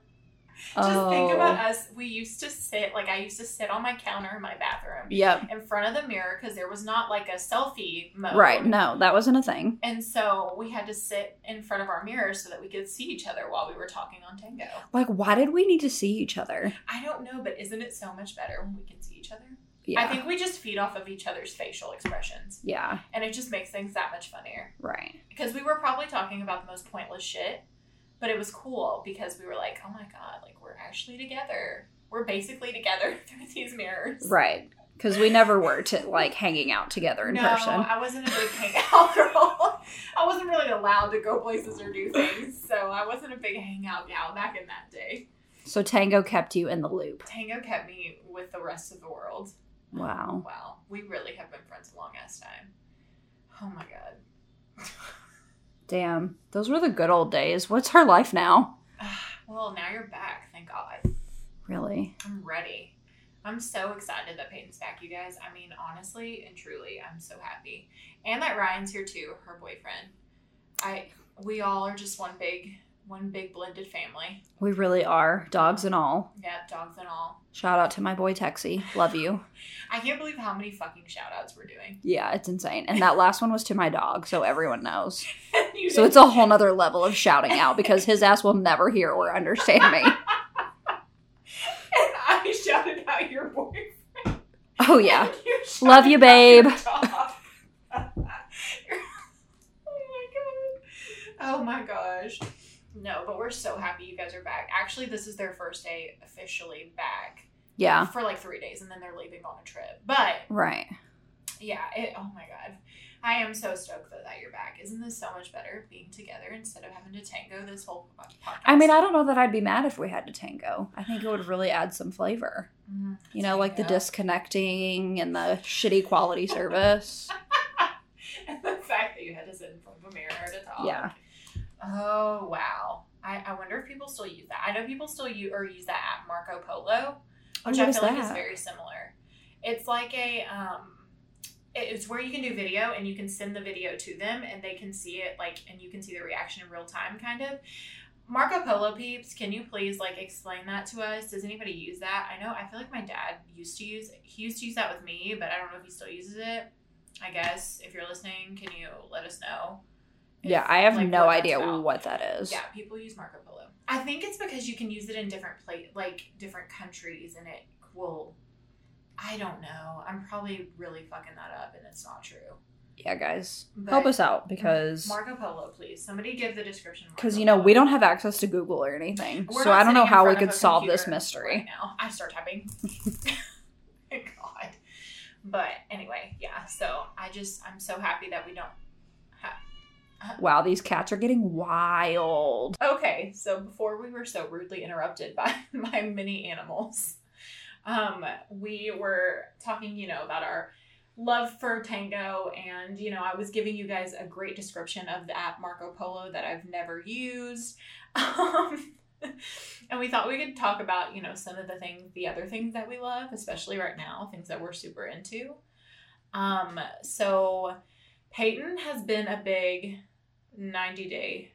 Just 0.74 1.08
think 1.10 1.32
about 1.32 1.58
oh. 1.58 1.68
us. 1.68 1.88
We 1.94 2.06
used 2.06 2.40
to 2.40 2.50
sit 2.50 2.94
like 2.94 3.08
I 3.08 3.18
used 3.18 3.38
to 3.38 3.44
sit 3.44 3.70
on 3.70 3.82
my 3.82 3.94
counter 3.96 4.30
in 4.34 4.42
my 4.42 4.56
bathroom 4.56 5.06
Yep. 5.10 5.50
in 5.50 5.60
front 5.62 5.94
of 5.94 6.00
the 6.00 6.08
mirror 6.08 6.38
because 6.40 6.56
there 6.56 6.68
was 6.68 6.84
not 6.84 7.10
like 7.10 7.28
a 7.28 7.36
selfie 7.36 8.14
mode. 8.16 8.36
Right. 8.36 8.64
No, 8.64 8.96
that 8.98 9.12
wasn't 9.12 9.36
a 9.36 9.42
thing. 9.42 9.78
And 9.82 10.02
so 10.02 10.54
we 10.56 10.70
had 10.70 10.86
to 10.86 10.94
sit 10.94 11.38
in 11.44 11.62
front 11.62 11.82
of 11.82 11.88
our 11.88 12.02
mirror 12.04 12.34
so 12.34 12.48
that 12.50 12.60
we 12.60 12.68
could 12.68 12.88
see 12.88 13.04
each 13.04 13.26
other 13.26 13.46
while 13.50 13.68
we 13.68 13.76
were 13.76 13.86
talking 13.86 14.20
on 14.28 14.36
Tango. 14.36 14.66
Like, 14.92 15.06
why 15.08 15.34
did 15.34 15.52
we 15.52 15.66
need 15.66 15.80
to 15.80 15.90
see 15.90 16.12
each 16.18 16.38
other? 16.38 16.72
I 16.88 17.02
don't 17.04 17.24
know, 17.24 17.42
but 17.42 17.60
isn't 17.60 17.80
it 17.80 17.94
so 17.94 18.12
much 18.14 18.36
better 18.36 18.62
when 18.62 18.76
we 18.76 18.84
can 18.84 19.00
see 19.02 19.16
each 19.16 19.32
other? 19.32 19.44
Yeah. 19.86 20.00
I 20.00 20.08
think 20.08 20.24
we 20.24 20.36
just 20.36 20.60
feed 20.60 20.78
off 20.78 20.96
of 20.96 21.08
each 21.08 21.26
other's 21.26 21.52
facial 21.52 21.92
expressions, 21.92 22.60
yeah. 22.62 23.00
and 23.12 23.22
it 23.22 23.34
just 23.34 23.50
makes 23.50 23.70
things 23.70 23.92
that 23.92 24.10
much 24.12 24.30
funnier. 24.30 24.72
Right. 24.80 25.20
Because 25.28 25.52
we 25.52 25.62
were 25.62 25.76
probably 25.76 26.06
talking 26.06 26.40
about 26.40 26.64
the 26.64 26.72
most 26.72 26.90
pointless 26.90 27.22
shit, 27.22 27.62
but 28.24 28.30
it 28.30 28.38
was 28.38 28.50
cool 28.50 29.02
because 29.04 29.38
we 29.38 29.44
were 29.44 29.54
like, 29.54 29.82
oh 29.86 29.90
my 29.90 30.04
god, 30.04 30.40
like 30.42 30.56
we're 30.62 30.76
actually 30.82 31.18
together. 31.18 31.86
We're 32.08 32.24
basically 32.24 32.72
together 32.72 33.18
through 33.26 33.46
these 33.54 33.74
mirrors. 33.74 34.26
Right. 34.30 34.70
Because 34.96 35.18
we 35.18 35.28
never 35.28 35.60
were 35.60 35.82
to 35.82 36.08
like 36.08 36.32
hanging 36.32 36.72
out 36.72 36.90
together 36.90 37.28
in 37.28 37.36
person. 37.36 37.50
no, 37.50 37.54
person. 37.54 37.74
I 37.74 38.00
wasn't 38.00 38.26
a 38.26 38.30
big 38.30 38.48
hangout 38.52 39.14
girl. 39.14 39.82
I 40.16 40.24
wasn't 40.24 40.48
really 40.48 40.70
allowed 40.70 41.10
to 41.10 41.20
go 41.20 41.38
places 41.38 41.82
or 41.82 41.92
do 41.92 42.08
things, 42.08 42.58
so 42.66 42.74
I 42.74 43.06
wasn't 43.06 43.34
a 43.34 43.36
big 43.36 43.56
hangout 43.56 44.08
gal 44.08 44.34
back 44.34 44.56
in 44.58 44.66
that 44.68 44.90
day. 44.90 45.28
So 45.66 45.82
Tango 45.82 46.22
kept 46.22 46.56
you 46.56 46.70
in 46.70 46.80
the 46.80 46.88
loop. 46.88 47.24
Tango 47.26 47.60
kept 47.60 47.86
me 47.86 48.20
with 48.26 48.52
the 48.52 48.62
rest 48.62 48.90
of 48.94 49.02
the 49.02 49.08
world. 49.10 49.50
Wow. 49.92 50.42
Wow, 50.46 50.76
we 50.88 51.02
really 51.02 51.34
have 51.34 51.50
been 51.50 51.60
friends 51.68 51.92
a 51.94 51.98
long 51.98 52.12
ass 52.24 52.40
time. 52.40 52.72
Oh 53.60 53.66
my 53.66 53.84
god. 53.84 54.88
Damn. 55.88 56.36
Those 56.52 56.68
were 56.68 56.80
the 56.80 56.88
good 56.88 57.10
old 57.10 57.30
days. 57.30 57.68
What's 57.68 57.90
her 57.90 58.04
life 58.04 58.32
now? 58.32 58.78
Well, 59.46 59.74
now 59.76 59.92
you're 59.92 60.06
back, 60.06 60.48
thank 60.52 60.70
God. 60.70 61.14
Really? 61.68 62.16
I'm 62.24 62.42
ready. 62.42 62.94
I'm 63.44 63.60
so 63.60 63.92
excited 63.92 64.38
that 64.38 64.50
Peyton's 64.50 64.78
back, 64.78 65.02
you 65.02 65.10
guys. 65.10 65.36
I 65.38 65.52
mean, 65.52 65.68
honestly 65.78 66.44
and 66.48 66.56
truly, 66.56 66.98
I'm 67.00 67.20
so 67.20 67.34
happy. 67.42 67.90
And 68.24 68.40
that 68.40 68.56
Ryan's 68.56 68.90
here 68.90 69.04
too, 69.04 69.34
her 69.44 69.58
boyfriend. 69.60 70.08
I 70.80 71.08
we 71.42 71.60
all 71.60 71.86
are 71.86 71.94
just 71.94 72.18
one 72.18 72.32
big 72.38 72.72
one 73.06 73.30
big 73.30 73.52
blended 73.52 73.86
family. 73.88 74.42
We 74.60 74.72
really 74.72 75.04
are. 75.04 75.46
Dogs 75.50 75.84
and 75.84 75.94
all. 75.94 76.32
Yeah, 76.42 76.56
dogs 76.68 76.96
and 76.98 77.06
all. 77.06 77.42
Shout 77.52 77.78
out 77.78 77.90
to 77.92 78.00
my 78.00 78.14
boy 78.14 78.32
Texie. 78.34 78.82
Love 78.96 79.14
you. 79.14 79.40
I 79.90 80.00
can't 80.00 80.18
believe 80.18 80.36
how 80.38 80.54
many 80.54 80.70
fucking 80.70 81.04
shout 81.06 81.30
outs 81.38 81.56
we're 81.56 81.66
doing. 81.66 82.00
Yeah, 82.02 82.32
it's 82.32 82.48
insane. 82.48 82.86
And 82.88 83.00
that 83.02 83.16
last 83.16 83.40
one 83.42 83.52
was 83.52 83.62
to 83.64 83.74
my 83.74 83.88
dog, 83.90 84.26
so 84.26 84.42
everyone 84.42 84.82
knows. 84.82 85.24
So 85.90 86.04
it's 86.04 86.16
a 86.16 86.24
whole 86.26 86.46
nother 86.46 86.72
level 86.72 87.04
of 87.04 87.14
shouting 87.14 87.52
out 87.52 87.76
because 87.76 88.04
his 88.04 88.22
ass 88.22 88.42
will 88.42 88.54
never 88.54 88.90
hear 88.90 89.10
or 89.10 89.34
understand 89.36 89.92
me. 89.92 90.02
And 91.96 92.12
I 92.28 92.52
shouted 92.52 93.04
out 93.06 93.30
your 93.30 93.48
boyfriend. 93.48 94.40
Oh 94.80 94.98
yeah. 94.98 95.30
You 95.44 95.62
Love 95.82 96.06
you, 96.06 96.18
babe. 96.18 96.66
oh 96.66 97.32
my 98.16 98.26
god. 100.34 100.90
Oh 101.40 101.62
my 101.62 101.82
gosh. 101.82 102.40
No, 102.94 103.24
but 103.26 103.38
we're 103.38 103.50
so 103.50 103.76
happy 103.76 104.04
you 104.04 104.16
guys 104.16 104.34
are 104.34 104.42
back. 104.42 104.68
Actually, 104.72 105.06
this 105.06 105.26
is 105.26 105.36
their 105.36 105.52
first 105.52 105.84
day 105.84 106.16
officially 106.22 106.92
back 106.96 107.44
Yeah. 107.76 108.06
for 108.06 108.22
like 108.22 108.38
three 108.38 108.60
days, 108.60 108.82
and 108.82 108.90
then 108.90 109.00
they're 109.00 109.16
leaving 109.18 109.44
on 109.44 109.56
a 109.60 109.64
trip. 109.64 110.00
But 110.06 110.36
Right. 110.48 110.86
yeah, 111.60 111.82
it, 111.96 112.14
oh 112.16 112.30
my 112.34 112.42
god. 112.48 112.76
I 113.26 113.34
am 113.36 113.54
so 113.54 113.74
stoked 113.74 114.10
though 114.10 114.18
that 114.22 114.38
you're 114.42 114.50
back. 114.50 114.78
Isn't 114.82 115.00
this 115.00 115.16
so 115.16 115.32
much 115.32 115.50
better 115.50 115.86
being 115.88 116.10
together 116.10 116.48
instead 116.54 116.84
of 116.84 116.90
having 116.92 117.14
to 117.14 117.20
tango 117.24 117.64
this 117.64 117.84
whole 117.86 118.06
podcast? 118.18 118.58
I 118.66 118.76
mean, 118.76 118.90
I 118.90 119.00
don't 119.00 119.14
know 119.14 119.24
that 119.24 119.38
I'd 119.38 119.50
be 119.50 119.62
mad 119.62 119.86
if 119.86 119.96
we 119.98 120.10
had 120.10 120.26
to 120.26 120.32
tango. 120.32 120.90
I 120.94 121.04
think 121.04 121.24
it 121.24 121.28
would 121.28 121.46
really 121.46 121.70
add 121.70 121.94
some 121.94 122.12
flavor. 122.12 122.68
Mhm. 122.92 123.16
You 123.32 123.42
know, 123.42 123.56
like 123.56 123.76
the 123.76 123.82
disconnecting 123.84 125.20
and 125.22 125.34
the 125.34 125.58
shitty 125.62 126.06
quality 126.06 126.46
service. 126.46 127.30
and 128.46 128.62
the 128.62 128.76
fact 128.82 129.16
that 129.16 129.22
you 129.24 129.34
had 129.34 129.46
to 129.46 129.54
sit 129.56 129.70
in 129.70 129.80
front 129.80 129.98
of 130.04 130.12
a 130.12 130.14
mirror 130.14 130.28
to 130.30 130.60
talk. 130.64 130.84
Yeah. 130.84 131.12
Oh 131.82 132.46
wow. 132.50 132.83
I, 133.24 133.42
I 133.46 133.54
wonder 133.54 133.78
if 133.78 133.86
people 133.86 134.08
still 134.08 134.26
use 134.26 134.46
that. 134.48 134.58
I 134.66 134.72
know 134.72 134.86
people 134.86 135.08
still 135.08 135.28
use 135.28 135.52
or 135.52 135.64
use 135.64 135.86
that 135.86 136.00
app 136.20 136.28
Marco 136.28 136.64
Polo, 136.66 137.16
which 137.64 137.78
what 137.78 137.88
I 137.88 137.92
feel 137.92 138.02
like 138.02 138.22
is 138.22 138.30
very 138.30 138.56
similar. 138.56 139.14
It's 139.62 139.88
like 139.88 140.12
a 140.14 140.44
um 140.44 140.90
it's 141.74 142.08
where 142.08 142.20
you 142.20 142.30
can 142.30 142.42
do 142.42 142.54
video 142.54 142.92
and 142.92 143.08
you 143.08 143.16
can 143.16 143.28
send 143.28 143.56
the 143.56 143.60
video 143.60 143.96
to 143.96 144.16
them 144.16 144.44
and 144.44 144.62
they 144.62 144.74
can 144.74 144.92
see 144.92 145.16
it 145.16 145.36
like 145.38 145.58
and 145.68 145.80
you 145.80 145.90
can 145.90 146.02
see 146.02 146.16
the 146.16 146.22
reaction 146.22 146.62
in 146.64 146.70
real 146.70 146.84
time 146.84 147.18
kind 147.18 147.40
of. 147.40 147.58
Marco 148.26 148.62
Polo 148.64 148.94
peeps, 148.94 149.34
can 149.34 149.52
you 149.52 149.64
please 149.64 149.98
like 149.98 150.16
explain 150.18 150.64
that 150.66 150.86
to 150.86 151.02
us? 151.02 151.30
Does 151.30 151.44
anybody 151.44 151.72
use 151.72 151.98
that? 151.98 152.30
I 152.34 152.42
know 152.42 152.52
I 152.52 152.66
feel 152.70 152.78
like 152.78 152.92
my 152.92 153.00
dad 153.00 153.36
used 153.54 153.76
to 153.78 153.84
use 153.84 154.10
he 154.22 154.42
used 154.42 154.60
to 154.60 154.66
use 154.66 154.74
that 154.74 154.94
with 154.94 155.04
me, 155.04 155.34
but 155.38 155.50
I 155.50 155.58
don't 155.58 155.72
know 155.72 155.78
if 155.78 155.84
he 155.84 155.90
still 155.90 156.08
uses 156.08 156.36
it. 156.36 156.64
I 157.22 157.30
guess 157.30 157.80
if 157.82 157.94
you're 157.94 158.06
listening, 158.06 158.58
can 158.60 158.72
you 158.78 158.88
let 159.10 159.24
us 159.24 159.40
know? 159.40 159.80
Yeah, 160.44 160.66
I 160.68 160.78
have 160.80 160.96
like, 160.96 161.08
no 161.08 161.28
idea 161.28 161.58
about? 161.58 161.82
what 161.82 162.02
that 162.04 162.38
is. 162.40 162.52
Yeah, 162.52 162.62
people 162.74 162.98
use 162.98 163.16
Marco 163.16 163.38
Polo. 163.46 163.66
I 163.88 163.98
think 163.98 164.24
it's 164.24 164.38
because 164.38 164.68
you 164.68 164.76
can 164.76 164.90
use 164.90 165.08
it 165.08 165.16
in 165.16 165.28
different 165.28 165.56
pla- 165.64 165.90
like 165.94 166.32
different 166.38 166.68
countries, 166.68 167.36
and 167.36 167.46
it 167.46 167.64
will. 167.94 168.34
I 169.18 169.36
don't 169.36 169.60
know. 169.60 170.02
I'm 170.06 170.24
probably 170.28 170.68
really 170.76 171.02
fucking 171.02 171.34
that 171.36 171.56
up, 171.58 171.74
and 171.76 171.86
it's 171.88 172.04
not 172.04 172.22
true. 172.22 172.38
Yeah, 172.96 173.16
guys. 173.16 173.66
But 173.76 173.90
Help 173.90 174.06
us 174.06 174.20
out 174.20 174.48
because 174.48 175.08
Marco 175.08 175.34
Polo, 175.34 175.72
please. 175.76 176.04
Somebody 176.04 176.34
give 176.36 176.54
the 176.56 176.62
description. 176.62 177.08
because 177.14 177.36
you 177.36 177.44
know 177.44 177.54
Polo. 177.54 177.64
we 177.64 177.74
don't 177.74 177.88
have 177.88 178.02
access 178.02 178.38
to 178.38 178.46
Google 178.46 178.84
or 178.84 178.94
anything, 178.94 179.48
We're 179.50 179.64
so 179.64 179.72
I 179.72 179.82
don't 179.82 179.94
know 179.94 180.04
how 180.04 180.28
we 180.28 180.36
could 180.36 180.52
solve 180.52 180.86
this 180.86 181.06
mystery. 181.06 181.56
Right 181.56 181.66
now, 181.66 181.94
I 181.98 182.08
start 182.08 182.32
typing. 182.32 182.68
God, 184.10 184.68
but 185.44 185.70
anyway, 185.90 186.36
yeah. 186.40 186.66
So 186.66 187.04
I 187.18 187.30
just 187.30 187.62
I'm 187.66 187.80
so 187.80 187.98
happy 187.98 188.30
that 188.30 188.46
we 188.46 188.54
don't. 188.54 188.68
Wow, 190.38 190.62
these 190.62 190.80
cats 190.80 191.12
are 191.12 191.16
getting 191.16 191.52
wild. 191.54 192.76
Okay, 192.82 193.32
so 193.34 193.60
before 193.60 194.00
we 194.00 194.10
were 194.10 194.24
so 194.24 194.46
rudely 194.48 194.82
interrupted 194.82 195.34
by 195.36 195.54
my 195.72 196.02
mini 196.02 196.50
animals, 196.50 197.16
um, 197.86 198.24
we 198.50 198.92
were 198.96 199.44
talking, 199.64 199.96
you 199.96 200.08
know, 200.08 200.22
about 200.24 200.42
our 200.42 200.70
love 201.16 201.58
for 201.60 201.80
tango, 201.80 202.50
and 202.50 202.98
you 202.98 203.10
know, 203.10 203.22
I 203.22 203.36
was 203.36 203.50
giving 203.50 203.76
you 203.76 203.86
guys 203.86 204.14
a 204.18 204.26
great 204.26 204.56
description 204.56 205.08
of 205.08 205.26
the 205.26 205.36
app 205.36 205.60
Marco 205.60 205.92
Polo 205.96 206.30
that 206.32 206.44
I've 206.44 206.64
never 206.64 207.00
used. 207.04 207.76
Um, 208.16 208.92
and 209.90 210.00
we 210.00 210.08
thought 210.08 210.28
we 210.28 210.38
could 210.38 210.56
talk 210.56 210.80
about, 210.80 211.14
you 211.14 211.22
know, 211.22 211.34
some 211.34 211.56
of 211.56 211.66
the 211.66 211.76
things, 211.76 212.12
the 212.14 212.28
other 212.28 212.46
things 212.46 212.74
that 212.74 212.88
we 212.88 212.98
love, 212.98 213.32
especially 213.32 213.78
right 213.78 213.96
now, 213.96 214.28
things 214.30 214.48
that 214.48 214.60
we're 214.60 214.72
super 214.72 215.06
into. 215.06 215.54
Um, 216.32 216.78
so 217.02 217.74
Peyton 218.30 218.78
has 218.78 219.02
been 219.02 219.28
a 219.28 219.40
big 219.42 219.98
90 220.56 221.08
Day 221.08 221.52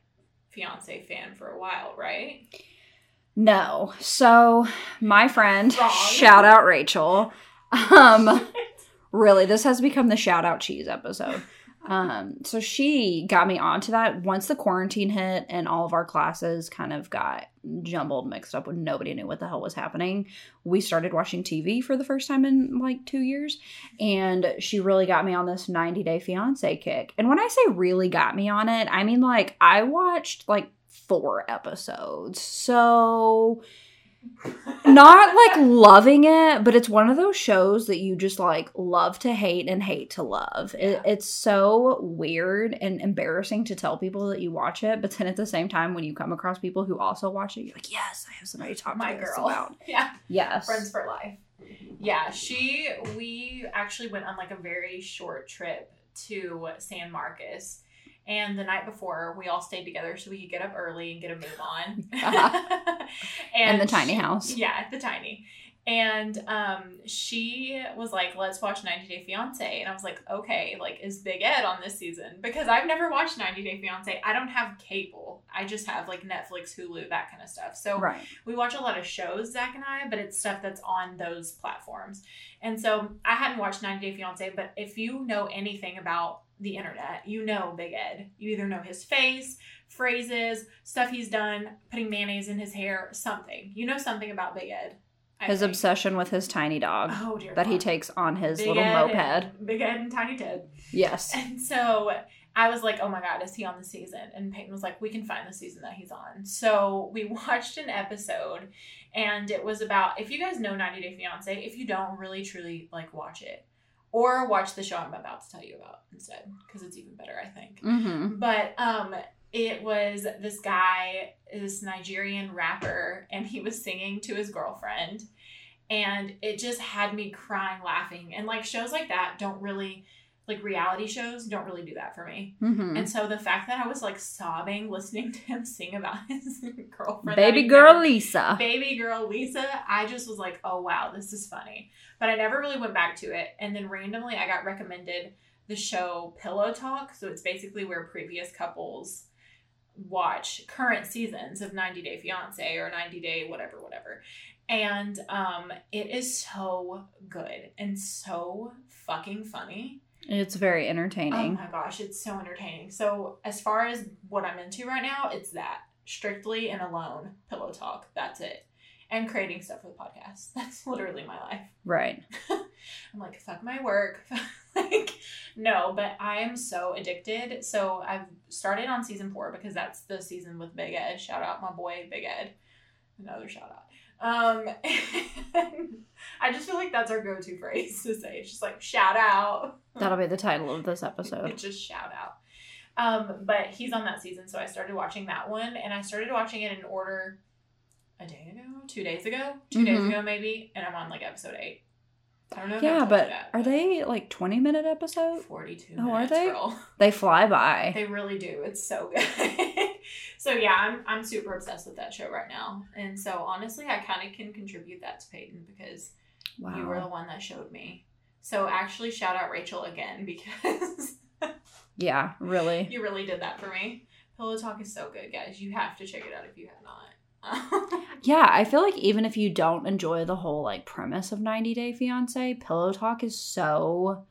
Fiance 0.51 1.05
fan 1.07 1.35
for 1.35 1.47
a 1.49 1.59
while, 1.59 1.93
right? 1.97 2.41
No, 3.35 3.93
so 3.99 4.67
my 4.99 5.27
friend, 5.27 5.75
Wrong. 5.79 5.89
shout 5.89 6.43
out 6.45 6.65
Rachel. 6.65 7.31
Um, 7.71 8.47
really, 9.11 9.45
this 9.45 9.63
has 9.63 9.79
become 9.79 10.07
the 10.09 10.17
shout 10.17 10.43
out 10.45 10.59
cheese 10.59 10.87
episode. 10.87 11.41
Um, 11.89 12.35
so 12.43 12.59
she 12.59 13.25
got 13.27 13.47
me 13.47 13.57
onto 13.57 13.91
that 13.93 14.21
once 14.21 14.45
the 14.45 14.55
quarantine 14.55 15.09
hit 15.09 15.47
and 15.49 15.67
all 15.67 15.85
of 15.85 15.93
our 15.93 16.05
classes 16.05 16.69
kind 16.69 16.93
of 16.93 17.09
got 17.09 17.47
jumbled, 17.81 18.29
mixed 18.29 18.53
up 18.53 18.67
when 18.67 18.83
nobody 18.83 19.15
knew 19.15 19.25
what 19.25 19.39
the 19.39 19.47
hell 19.47 19.59
was 19.59 19.73
happening. 19.73 20.27
We 20.63 20.81
started 20.81 21.13
watching 21.13 21.43
TV 21.43 21.83
for 21.83 21.97
the 21.97 22.03
first 22.03 22.27
time 22.27 22.45
in 22.45 22.77
like 22.77 23.07
two 23.07 23.21
years, 23.21 23.57
and 23.99 24.53
she 24.59 24.79
really 24.79 25.07
got 25.07 25.25
me 25.25 25.33
on 25.33 25.47
this 25.47 25.67
90 25.67 26.03
Day 26.03 26.19
Fiance 26.19 26.77
kick. 26.77 27.11
And 27.17 27.27
when 27.27 27.39
I 27.39 27.47
say 27.47 27.73
really 27.73 28.07
got 28.07 28.35
me 28.35 28.49
on 28.49 28.69
it, 28.69 28.87
I 28.91 29.03
mean 29.03 29.19
like 29.19 29.55
I 29.59 29.81
watched 29.81 30.47
like 30.47 30.71
four 30.87 31.49
episodes. 31.49 32.39
So 32.39 33.63
not 34.85 35.35
like 35.35 35.65
loving 35.67 36.23
it, 36.23 36.63
but 36.63 36.75
it's 36.75 36.89
one 36.89 37.09
of 37.09 37.17
those 37.17 37.35
shows 37.35 37.87
that 37.87 37.99
you 37.99 38.15
just 38.15 38.39
like 38.39 38.69
love 38.75 39.19
to 39.19 39.33
hate 39.33 39.67
and 39.67 39.83
hate 39.83 40.11
to 40.11 40.23
love. 40.23 40.75
It, 40.77 41.01
it's 41.05 41.27
so 41.27 41.99
weird 42.01 42.77
and 42.79 43.01
embarrassing 43.01 43.65
to 43.65 43.75
tell 43.75 43.97
people 43.97 44.27
that 44.29 44.41
you 44.41 44.51
watch 44.51 44.83
it, 44.83 45.01
but 45.01 45.11
then 45.11 45.27
at 45.27 45.35
the 45.35 45.45
same 45.45 45.69
time, 45.69 45.93
when 45.93 46.03
you 46.03 46.13
come 46.13 46.31
across 46.31 46.59
people 46.59 46.83
who 46.85 46.97
also 46.99 47.29
watch 47.29 47.57
it, 47.57 47.61
you're 47.63 47.75
like, 47.75 47.91
yes, 47.91 48.25
I 48.29 48.33
have 48.39 48.47
somebody 48.47 48.75
to 48.75 48.81
talk 48.81 48.97
My 48.97 49.13
to 49.13 49.19
this 49.19 49.35
girl. 49.35 49.47
about. 49.47 49.75
Yeah. 49.87 50.11
Yes, 50.27 50.65
Friends 50.65 50.91
for 50.91 51.05
life. 51.07 51.37
Yeah, 51.99 52.29
she 52.31 52.89
we 53.17 53.65
actually 53.73 54.09
went 54.09 54.25
on 54.25 54.37
like 54.37 54.51
a 54.51 54.55
very 54.55 55.01
short 55.01 55.47
trip 55.47 55.91
to 56.27 56.69
San 56.77 57.11
Marcos 57.11 57.81
And 58.29 58.57
the 58.57 58.63
night 58.63 58.85
before, 58.85 59.35
we 59.37 59.47
all 59.47 59.59
stayed 59.61 59.83
together 59.83 60.15
so 60.15 60.29
we 60.31 60.39
could 60.41 60.51
get 60.51 60.61
up 60.61 60.73
early 60.77 61.11
and 61.13 61.21
get 61.21 61.31
a 61.31 61.35
move 61.35 61.59
on. 61.59 62.05
And 63.55 63.81
the 63.81 63.87
tiny 63.87 64.13
she- 64.13 64.19
house. 64.19 64.55
Yeah, 64.55 64.89
the 64.89 64.99
tiny. 64.99 65.45
And 65.87 66.43
um, 66.47 66.99
she 67.05 67.83
was 67.95 68.11
like, 68.11 68.35
"Let's 68.35 68.61
watch 68.61 68.83
90 68.83 69.07
Day 69.07 69.23
Fiance," 69.25 69.79
and 69.79 69.89
I 69.89 69.93
was 69.93 70.03
like, 70.03 70.21
"Okay, 70.29 70.77
like 70.79 70.99
is 71.01 71.17
Big 71.19 71.41
Ed 71.41 71.63
on 71.65 71.79
this 71.83 71.97
season?" 71.97 72.37
Because 72.41 72.67
I've 72.67 72.85
never 72.85 73.09
watched 73.09 73.39
90 73.39 73.63
Day 73.63 73.81
Fiance. 73.81 74.21
I 74.23 74.33
don't 74.33 74.49
have 74.49 74.77
cable. 74.77 75.41
I 75.55 75.65
just 75.65 75.87
have 75.87 76.07
like 76.07 76.21
Netflix, 76.21 76.77
Hulu, 76.77 77.09
that 77.09 77.31
kind 77.31 77.41
of 77.41 77.49
stuff. 77.49 77.75
So 77.75 77.97
Right. 77.97 78.21
we 78.45 78.55
watch 78.55 78.75
a 78.75 78.81
lot 78.81 78.99
of 78.99 79.05
shows, 79.05 79.51
Zach 79.53 79.73
and 79.73 79.83
I, 79.83 80.07
but 80.07 80.19
it's 80.19 80.37
stuff 80.37 80.61
that's 80.61 80.81
on 80.81 81.17
those 81.17 81.53
platforms. 81.53 82.21
And 82.61 82.79
so 82.79 83.09
I 83.25 83.33
hadn't 83.35 83.57
watched 83.57 83.81
90 83.81 84.11
Day 84.11 84.15
Fiance, 84.15 84.51
but 84.55 84.73
if 84.77 84.95
you 84.97 85.25
know 85.25 85.47
anything 85.51 85.97
about 85.97 86.41
the 86.59 86.75
internet, 86.77 87.21
you 87.25 87.45
know 87.45 87.73
Big 87.77 87.93
Ed. 87.93 88.29
You 88.37 88.51
either 88.51 88.67
know 88.67 88.81
his 88.81 89.03
face, 89.03 89.57
phrases, 89.87 90.65
stuff 90.83 91.09
he's 91.09 91.29
done, 91.29 91.69
putting 91.91 92.09
mayonnaise 92.09 92.47
in 92.47 92.59
his 92.59 92.73
hair, 92.73 93.09
something. 93.11 93.71
You 93.75 93.85
know 93.85 93.97
something 93.97 94.31
about 94.31 94.55
Big 94.55 94.69
Ed. 94.69 94.97
I 95.41 95.45
His 95.45 95.59
think. 95.61 95.69
obsession 95.71 96.17
with 96.17 96.29
his 96.31 96.47
tiny 96.49 96.79
dog 96.79 97.11
Oh 97.13 97.37
dear. 97.37 97.55
that 97.55 97.67
he 97.67 97.77
takes 97.77 98.09
on 98.11 98.35
his 98.35 98.57
Big 98.59 98.67
little 98.67 98.83
Ed 98.83 98.93
moped. 98.93 99.15
and- 99.15 99.65
Big 99.65 99.81
Ed 99.81 99.95
and 99.97 100.11
Tiny 100.11 100.37
Ted. 100.37 100.67
Yes. 100.91 101.33
And 101.35 101.61
so 101.61 102.11
I 102.55 102.69
was 102.69 102.83
like, 102.83 102.99
oh 103.01 103.07
my 103.07 103.21
God, 103.21 103.41
is 103.41 103.55
he 103.55 103.63
on 103.63 103.77
the 103.77 103.85
season? 103.85 104.19
And 104.35 104.51
Peyton 104.51 104.71
was 104.71 104.83
like, 104.83 104.99
we 104.99 105.09
can 105.09 105.23
find 105.23 105.47
the 105.47 105.53
season 105.53 105.81
that 105.83 105.93
he's 105.93 106.11
on. 106.11 106.45
So 106.45 107.09
we 107.13 107.23
watched 107.47 107.77
an 107.77 107.89
episode 107.89 108.67
and 109.15 109.49
it 109.49 109.63
was 109.63 109.79
about, 109.79 110.19
if 110.19 110.29
you 110.29 110.39
guys 110.39 110.59
know 110.59 110.75
90 110.75 111.01
Day 111.01 111.15
Fiance, 111.15 111.55
if 111.65 111.77
you 111.77 111.87
don't 111.87 112.19
really 112.19 112.43
truly 112.43 112.89
like 112.91 113.13
watch 113.13 113.41
it 113.41 113.65
or 114.11 114.47
watch 114.47 114.75
the 114.75 114.83
show 114.83 114.97
I'm 114.97 115.13
about 115.13 115.45
to 115.45 115.51
tell 115.51 115.63
you 115.63 115.75
about 115.75 116.01
instead, 116.11 116.51
because 116.65 116.83
it's 116.83 116.97
even 116.97 117.15
better, 117.15 117.35
I 117.41 117.47
think. 117.47 117.81
Mm-hmm. 117.81 118.39
But 118.39 118.73
um, 118.77 119.15
it 119.51 119.83
was 119.83 120.23
this 120.41 120.59
guy, 120.59 121.33
this 121.53 121.81
Nigerian 121.81 122.53
rapper, 122.53 123.27
and 123.31 123.45
he 123.45 123.61
was 123.61 123.81
singing 123.81 124.19
to 124.21 124.35
his 124.35 124.49
girlfriend, 124.49 125.23
and 125.89 126.33
it 126.41 126.59
just 126.59 126.79
had 126.79 127.13
me 127.13 127.29
crying, 127.31 127.81
laughing. 127.83 128.33
And 128.35 128.45
like 128.45 128.63
shows 128.63 128.91
like 128.91 129.09
that 129.09 129.37
don't 129.39 129.61
really, 129.61 130.05
like 130.49 130.61
reality 130.63 131.07
shows, 131.07 131.45
don't 131.45 131.65
really 131.65 131.83
do 131.85 131.93
that 131.93 132.13
for 132.15 132.25
me. 132.25 132.55
Mm-hmm. 132.61 132.97
And 132.97 133.09
so 133.09 133.27
the 133.27 133.39
fact 133.39 133.67
that 133.67 133.85
I 133.85 133.87
was 133.87 134.01
like 134.01 134.19
sobbing 134.19 134.89
listening 134.91 135.31
to 135.33 135.39
him 135.39 135.63
sing 135.63 135.95
about 135.95 136.17
his 136.27 136.65
girlfriend, 136.97 137.37
Baby 137.37 137.67
girl 137.67 137.93
never- 137.93 138.03
Lisa. 138.03 138.55
baby 138.59 138.97
girl 138.97 139.27
Lisa, 139.29 139.65
I 139.87 140.05
just 140.07 140.27
was 140.27 140.37
like, 140.37 140.59
oh 140.65 140.81
wow, 140.81 141.11
this 141.15 141.31
is 141.31 141.47
funny. 141.47 141.91
But 142.19 142.29
I 142.29 142.35
never 142.35 142.59
really 142.59 142.79
went 142.79 142.93
back 142.93 143.15
to 143.17 143.27
it. 143.27 143.47
And 143.59 143.73
then 143.73 143.87
randomly 143.87 144.35
I 144.35 144.45
got 144.47 144.65
recommended 144.65 145.33
the 145.67 145.75
show 145.77 146.35
Pillow 146.41 146.73
Talk. 146.73 147.13
So 147.13 147.27
it's 147.27 147.41
basically 147.43 147.85
where 147.85 148.03
previous 148.05 148.51
couples 148.51 149.25
watch 150.07 150.65
current 150.67 151.05
seasons 151.05 151.61
of 151.61 151.73
90 151.73 152.01
Day 152.01 152.19
Fiance 152.21 152.75
or 152.77 152.89
90 152.89 153.19
Day 153.19 153.47
whatever, 153.47 153.81
whatever. 153.81 154.21
And 154.67 155.19
um, 155.29 155.71
it 155.91 156.09
is 156.09 156.37
so 156.43 157.05
good 157.27 157.71
and 157.77 157.97
so 157.99 158.73
fucking 158.87 159.43
funny. 159.45 160.01
It's 160.29 160.55
very 160.55 160.87
entertaining. 160.87 161.57
Oh 161.59 161.63
my 161.63 161.67
gosh, 161.71 161.99
it's 161.99 162.23
so 162.23 162.37
entertaining. 162.37 162.91
So 162.91 163.39
as 163.43 163.59
far 163.59 163.87
as 163.87 164.07
what 164.27 164.45
I'm 164.45 164.59
into 164.59 164.85
right 164.85 165.01
now, 165.01 165.31
it's 165.33 165.51
that 165.51 165.79
strictly 166.05 166.69
and 166.69 166.83
alone 166.83 167.31
pillow 167.49 167.71
talk. 167.71 168.07
That's 168.13 168.39
it. 168.39 168.67
And 169.09 169.27
creating 169.27 169.63
stuff 169.63 169.81
for 169.81 169.87
the 169.87 169.95
podcast. 169.95 170.49
That's 170.55 170.85
literally 170.85 171.23
my 171.25 171.39
life. 171.39 171.61
Right. 171.83 172.21
I'm 172.51 173.19
like, 173.19 173.39
fuck 173.39 173.63
my 173.63 173.81
work. 173.81 174.19
like, 174.75 175.17
no, 175.55 175.93
but 175.95 176.15
I 176.19 176.41
am 176.41 176.55
so 176.55 176.93
addicted. 176.93 177.65
So 177.65 178.03
I've 178.07 178.27
started 178.49 178.85
on 178.87 179.03
season 179.03 179.31
four 179.31 179.51
because 179.51 179.73
that's 179.73 180.01
the 180.01 180.21
season 180.21 180.59
with 180.59 180.75
Big 180.75 180.93
Ed. 180.93 181.19
Shout 181.19 181.41
out 181.41 181.61
my 181.61 181.71
boy 181.71 182.07
Big 182.11 182.23
Ed. 182.23 182.51
Another 183.19 183.49
shout 183.49 183.71
out. 183.71 183.85
Um, 184.21 184.65
I 186.41 186.51
just 186.51 186.67
feel 186.67 186.75
like 186.75 186.91
that's 186.91 187.09
our 187.09 187.23
go-to 187.23 187.57
phrase 187.57 188.03
to 188.03 188.13
say. 188.13 188.37
It's 188.37 188.51
just 188.51 188.61
like 188.61 188.81
shout 188.81 189.17
out. 189.17 189.78
That'll 189.99 190.17
be 190.17 190.27
the 190.27 190.37
title 190.37 190.73
of 190.73 190.83
this 190.83 191.03
episode. 191.03 191.57
Just 191.57 191.81
shout 191.81 192.11
out. 192.13 192.35
Um, 192.97 193.37
but 193.45 193.67
he's 193.67 193.93
on 193.93 194.03
that 194.05 194.21
season, 194.21 194.47
so 194.47 194.59
I 194.59 194.65
started 194.65 194.93
watching 194.95 195.27
that 195.27 195.49
one, 195.49 195.77
and 195.77 195.93
I 195.93 196.01
started 196.01 196.31
watching 196.31 196.63
it 196.63 196.77
in 196.77 196.83
order 196.83 197.39
a 198.19 198.25
day 198.25 198.49
ago, 198.51 198.61
two 198.87 199.03
days 199.03 199.25
ago, 199.25 199.53
2 199.71 199.85
days 199.85 199.99
Mhm. 199.99 200.09
ago 200.09 200.21
maybe, 200.21 200.71
and 200.75 200.85
I'm 200.85 200.95
on 200.95 201.09
like 201.09 201.21
episode 201.23 201.55
eight. 201.57 201.83
I 202.51 202.59
don't 202.61 202.69
know. 202.71 202.77
If 202.77 202.83
Yeah, 202.83 203.05
but 203.05 203.29
that, 203.29 203.51
are 203.53 203.61
they 203.63 204.03
like 204.03 204.29
20 204.29 204.59
minute 204.59 204.83
episodes? 204.85 205.45
Forty-two. 205.45 205.95
Oh, 205.99 206.11
are 206.11 206.25
they? 206.27 206.47
girl. 206.47 206.77
They 206.97 207.11
fly 207.11 207.45
by. 207.45 207.91
They 207.95 208.05
really 208.05 208.37
do. 208.39 208.63
It's 208.65 208.83
so 208.83 209.11
good. 209.15 209.23
so 210.39 210.51
yeah, 210.51 210.73
I'm 210.75 211.03
I'm 211.07 211.23
super 211.23 211.53
obsessed 211.53 211.85
with 211.87 211.95
that 211.97 212.11
show 212.13 212.29
right 212.29 212.49
now, 212.49 212.83
and 212.97 213.17
so 213.17 213.43
honestly, 213.47 213.85
I 213.87 213.99
kind 213.99 214.27
of 214.27 214.35
can 214.35 214.51
contribute 214.51 215.01
that 215.01 215.19
to 215.21 215.27
Peyton 215.29 215.63
because 215.67 216.11
Wow. 216.57 216.75
you 216.75 216.85
were 216.87 216.99
the 216.99 217.07
one 217.07 217.27
that 217.27 217.41
showed 217.41 217.71
me. 217.71 218.05
So 218.41 218.67
actually, 218.67 219.11
shout 219.11 219.35
out 219.35 219.51
Rachel 219.51 219.83
again 219.83 220.25
because 220.25 221.15
yeah, 221.97 222.33
really. 222.39 222.87
you 222.91 223.01
really 223.03 223.25
did 223.25 223.41
that 223.41 223.59
for 223.59 223.67
me. 223.67 224.07
Pillow 224.37 224.57
Talk 224.57 224.81
is 224.81 224.93
so 224.93 225.09
good, 225.11 225.31
guys. 225.33 225.59
You 225.61 225.73
have 225.73 225.97
to 225.97 226.05
check 226.07 226.23
it 226.25 226.33
out 226.33 226.45
if 226.49 226.57
you 226.57 226.67
have 226.67 226.83
not. 226.83 226.95
Yeah, 228.21 228.47
I 228.51 228.65
feel 228.65 228.81
like 228.81 228.97
even 228.97 229.23
if 229.23 229.37
you 229.37 229.49
don't 229.49 229.87
enjoy 229.87 230.25
the 230.25 230.35
whole 230.35 230.61
like 230.61 230.85
premise 230.85 231.31
of 231.31 231.39
90 231.39 231.73
Day 231.73 231.93
Fiance, 231.93 232.55
Pillow 232.55 232.91
Talk 232.91 233.23
is 233.23 233.39
so 233.39 234.25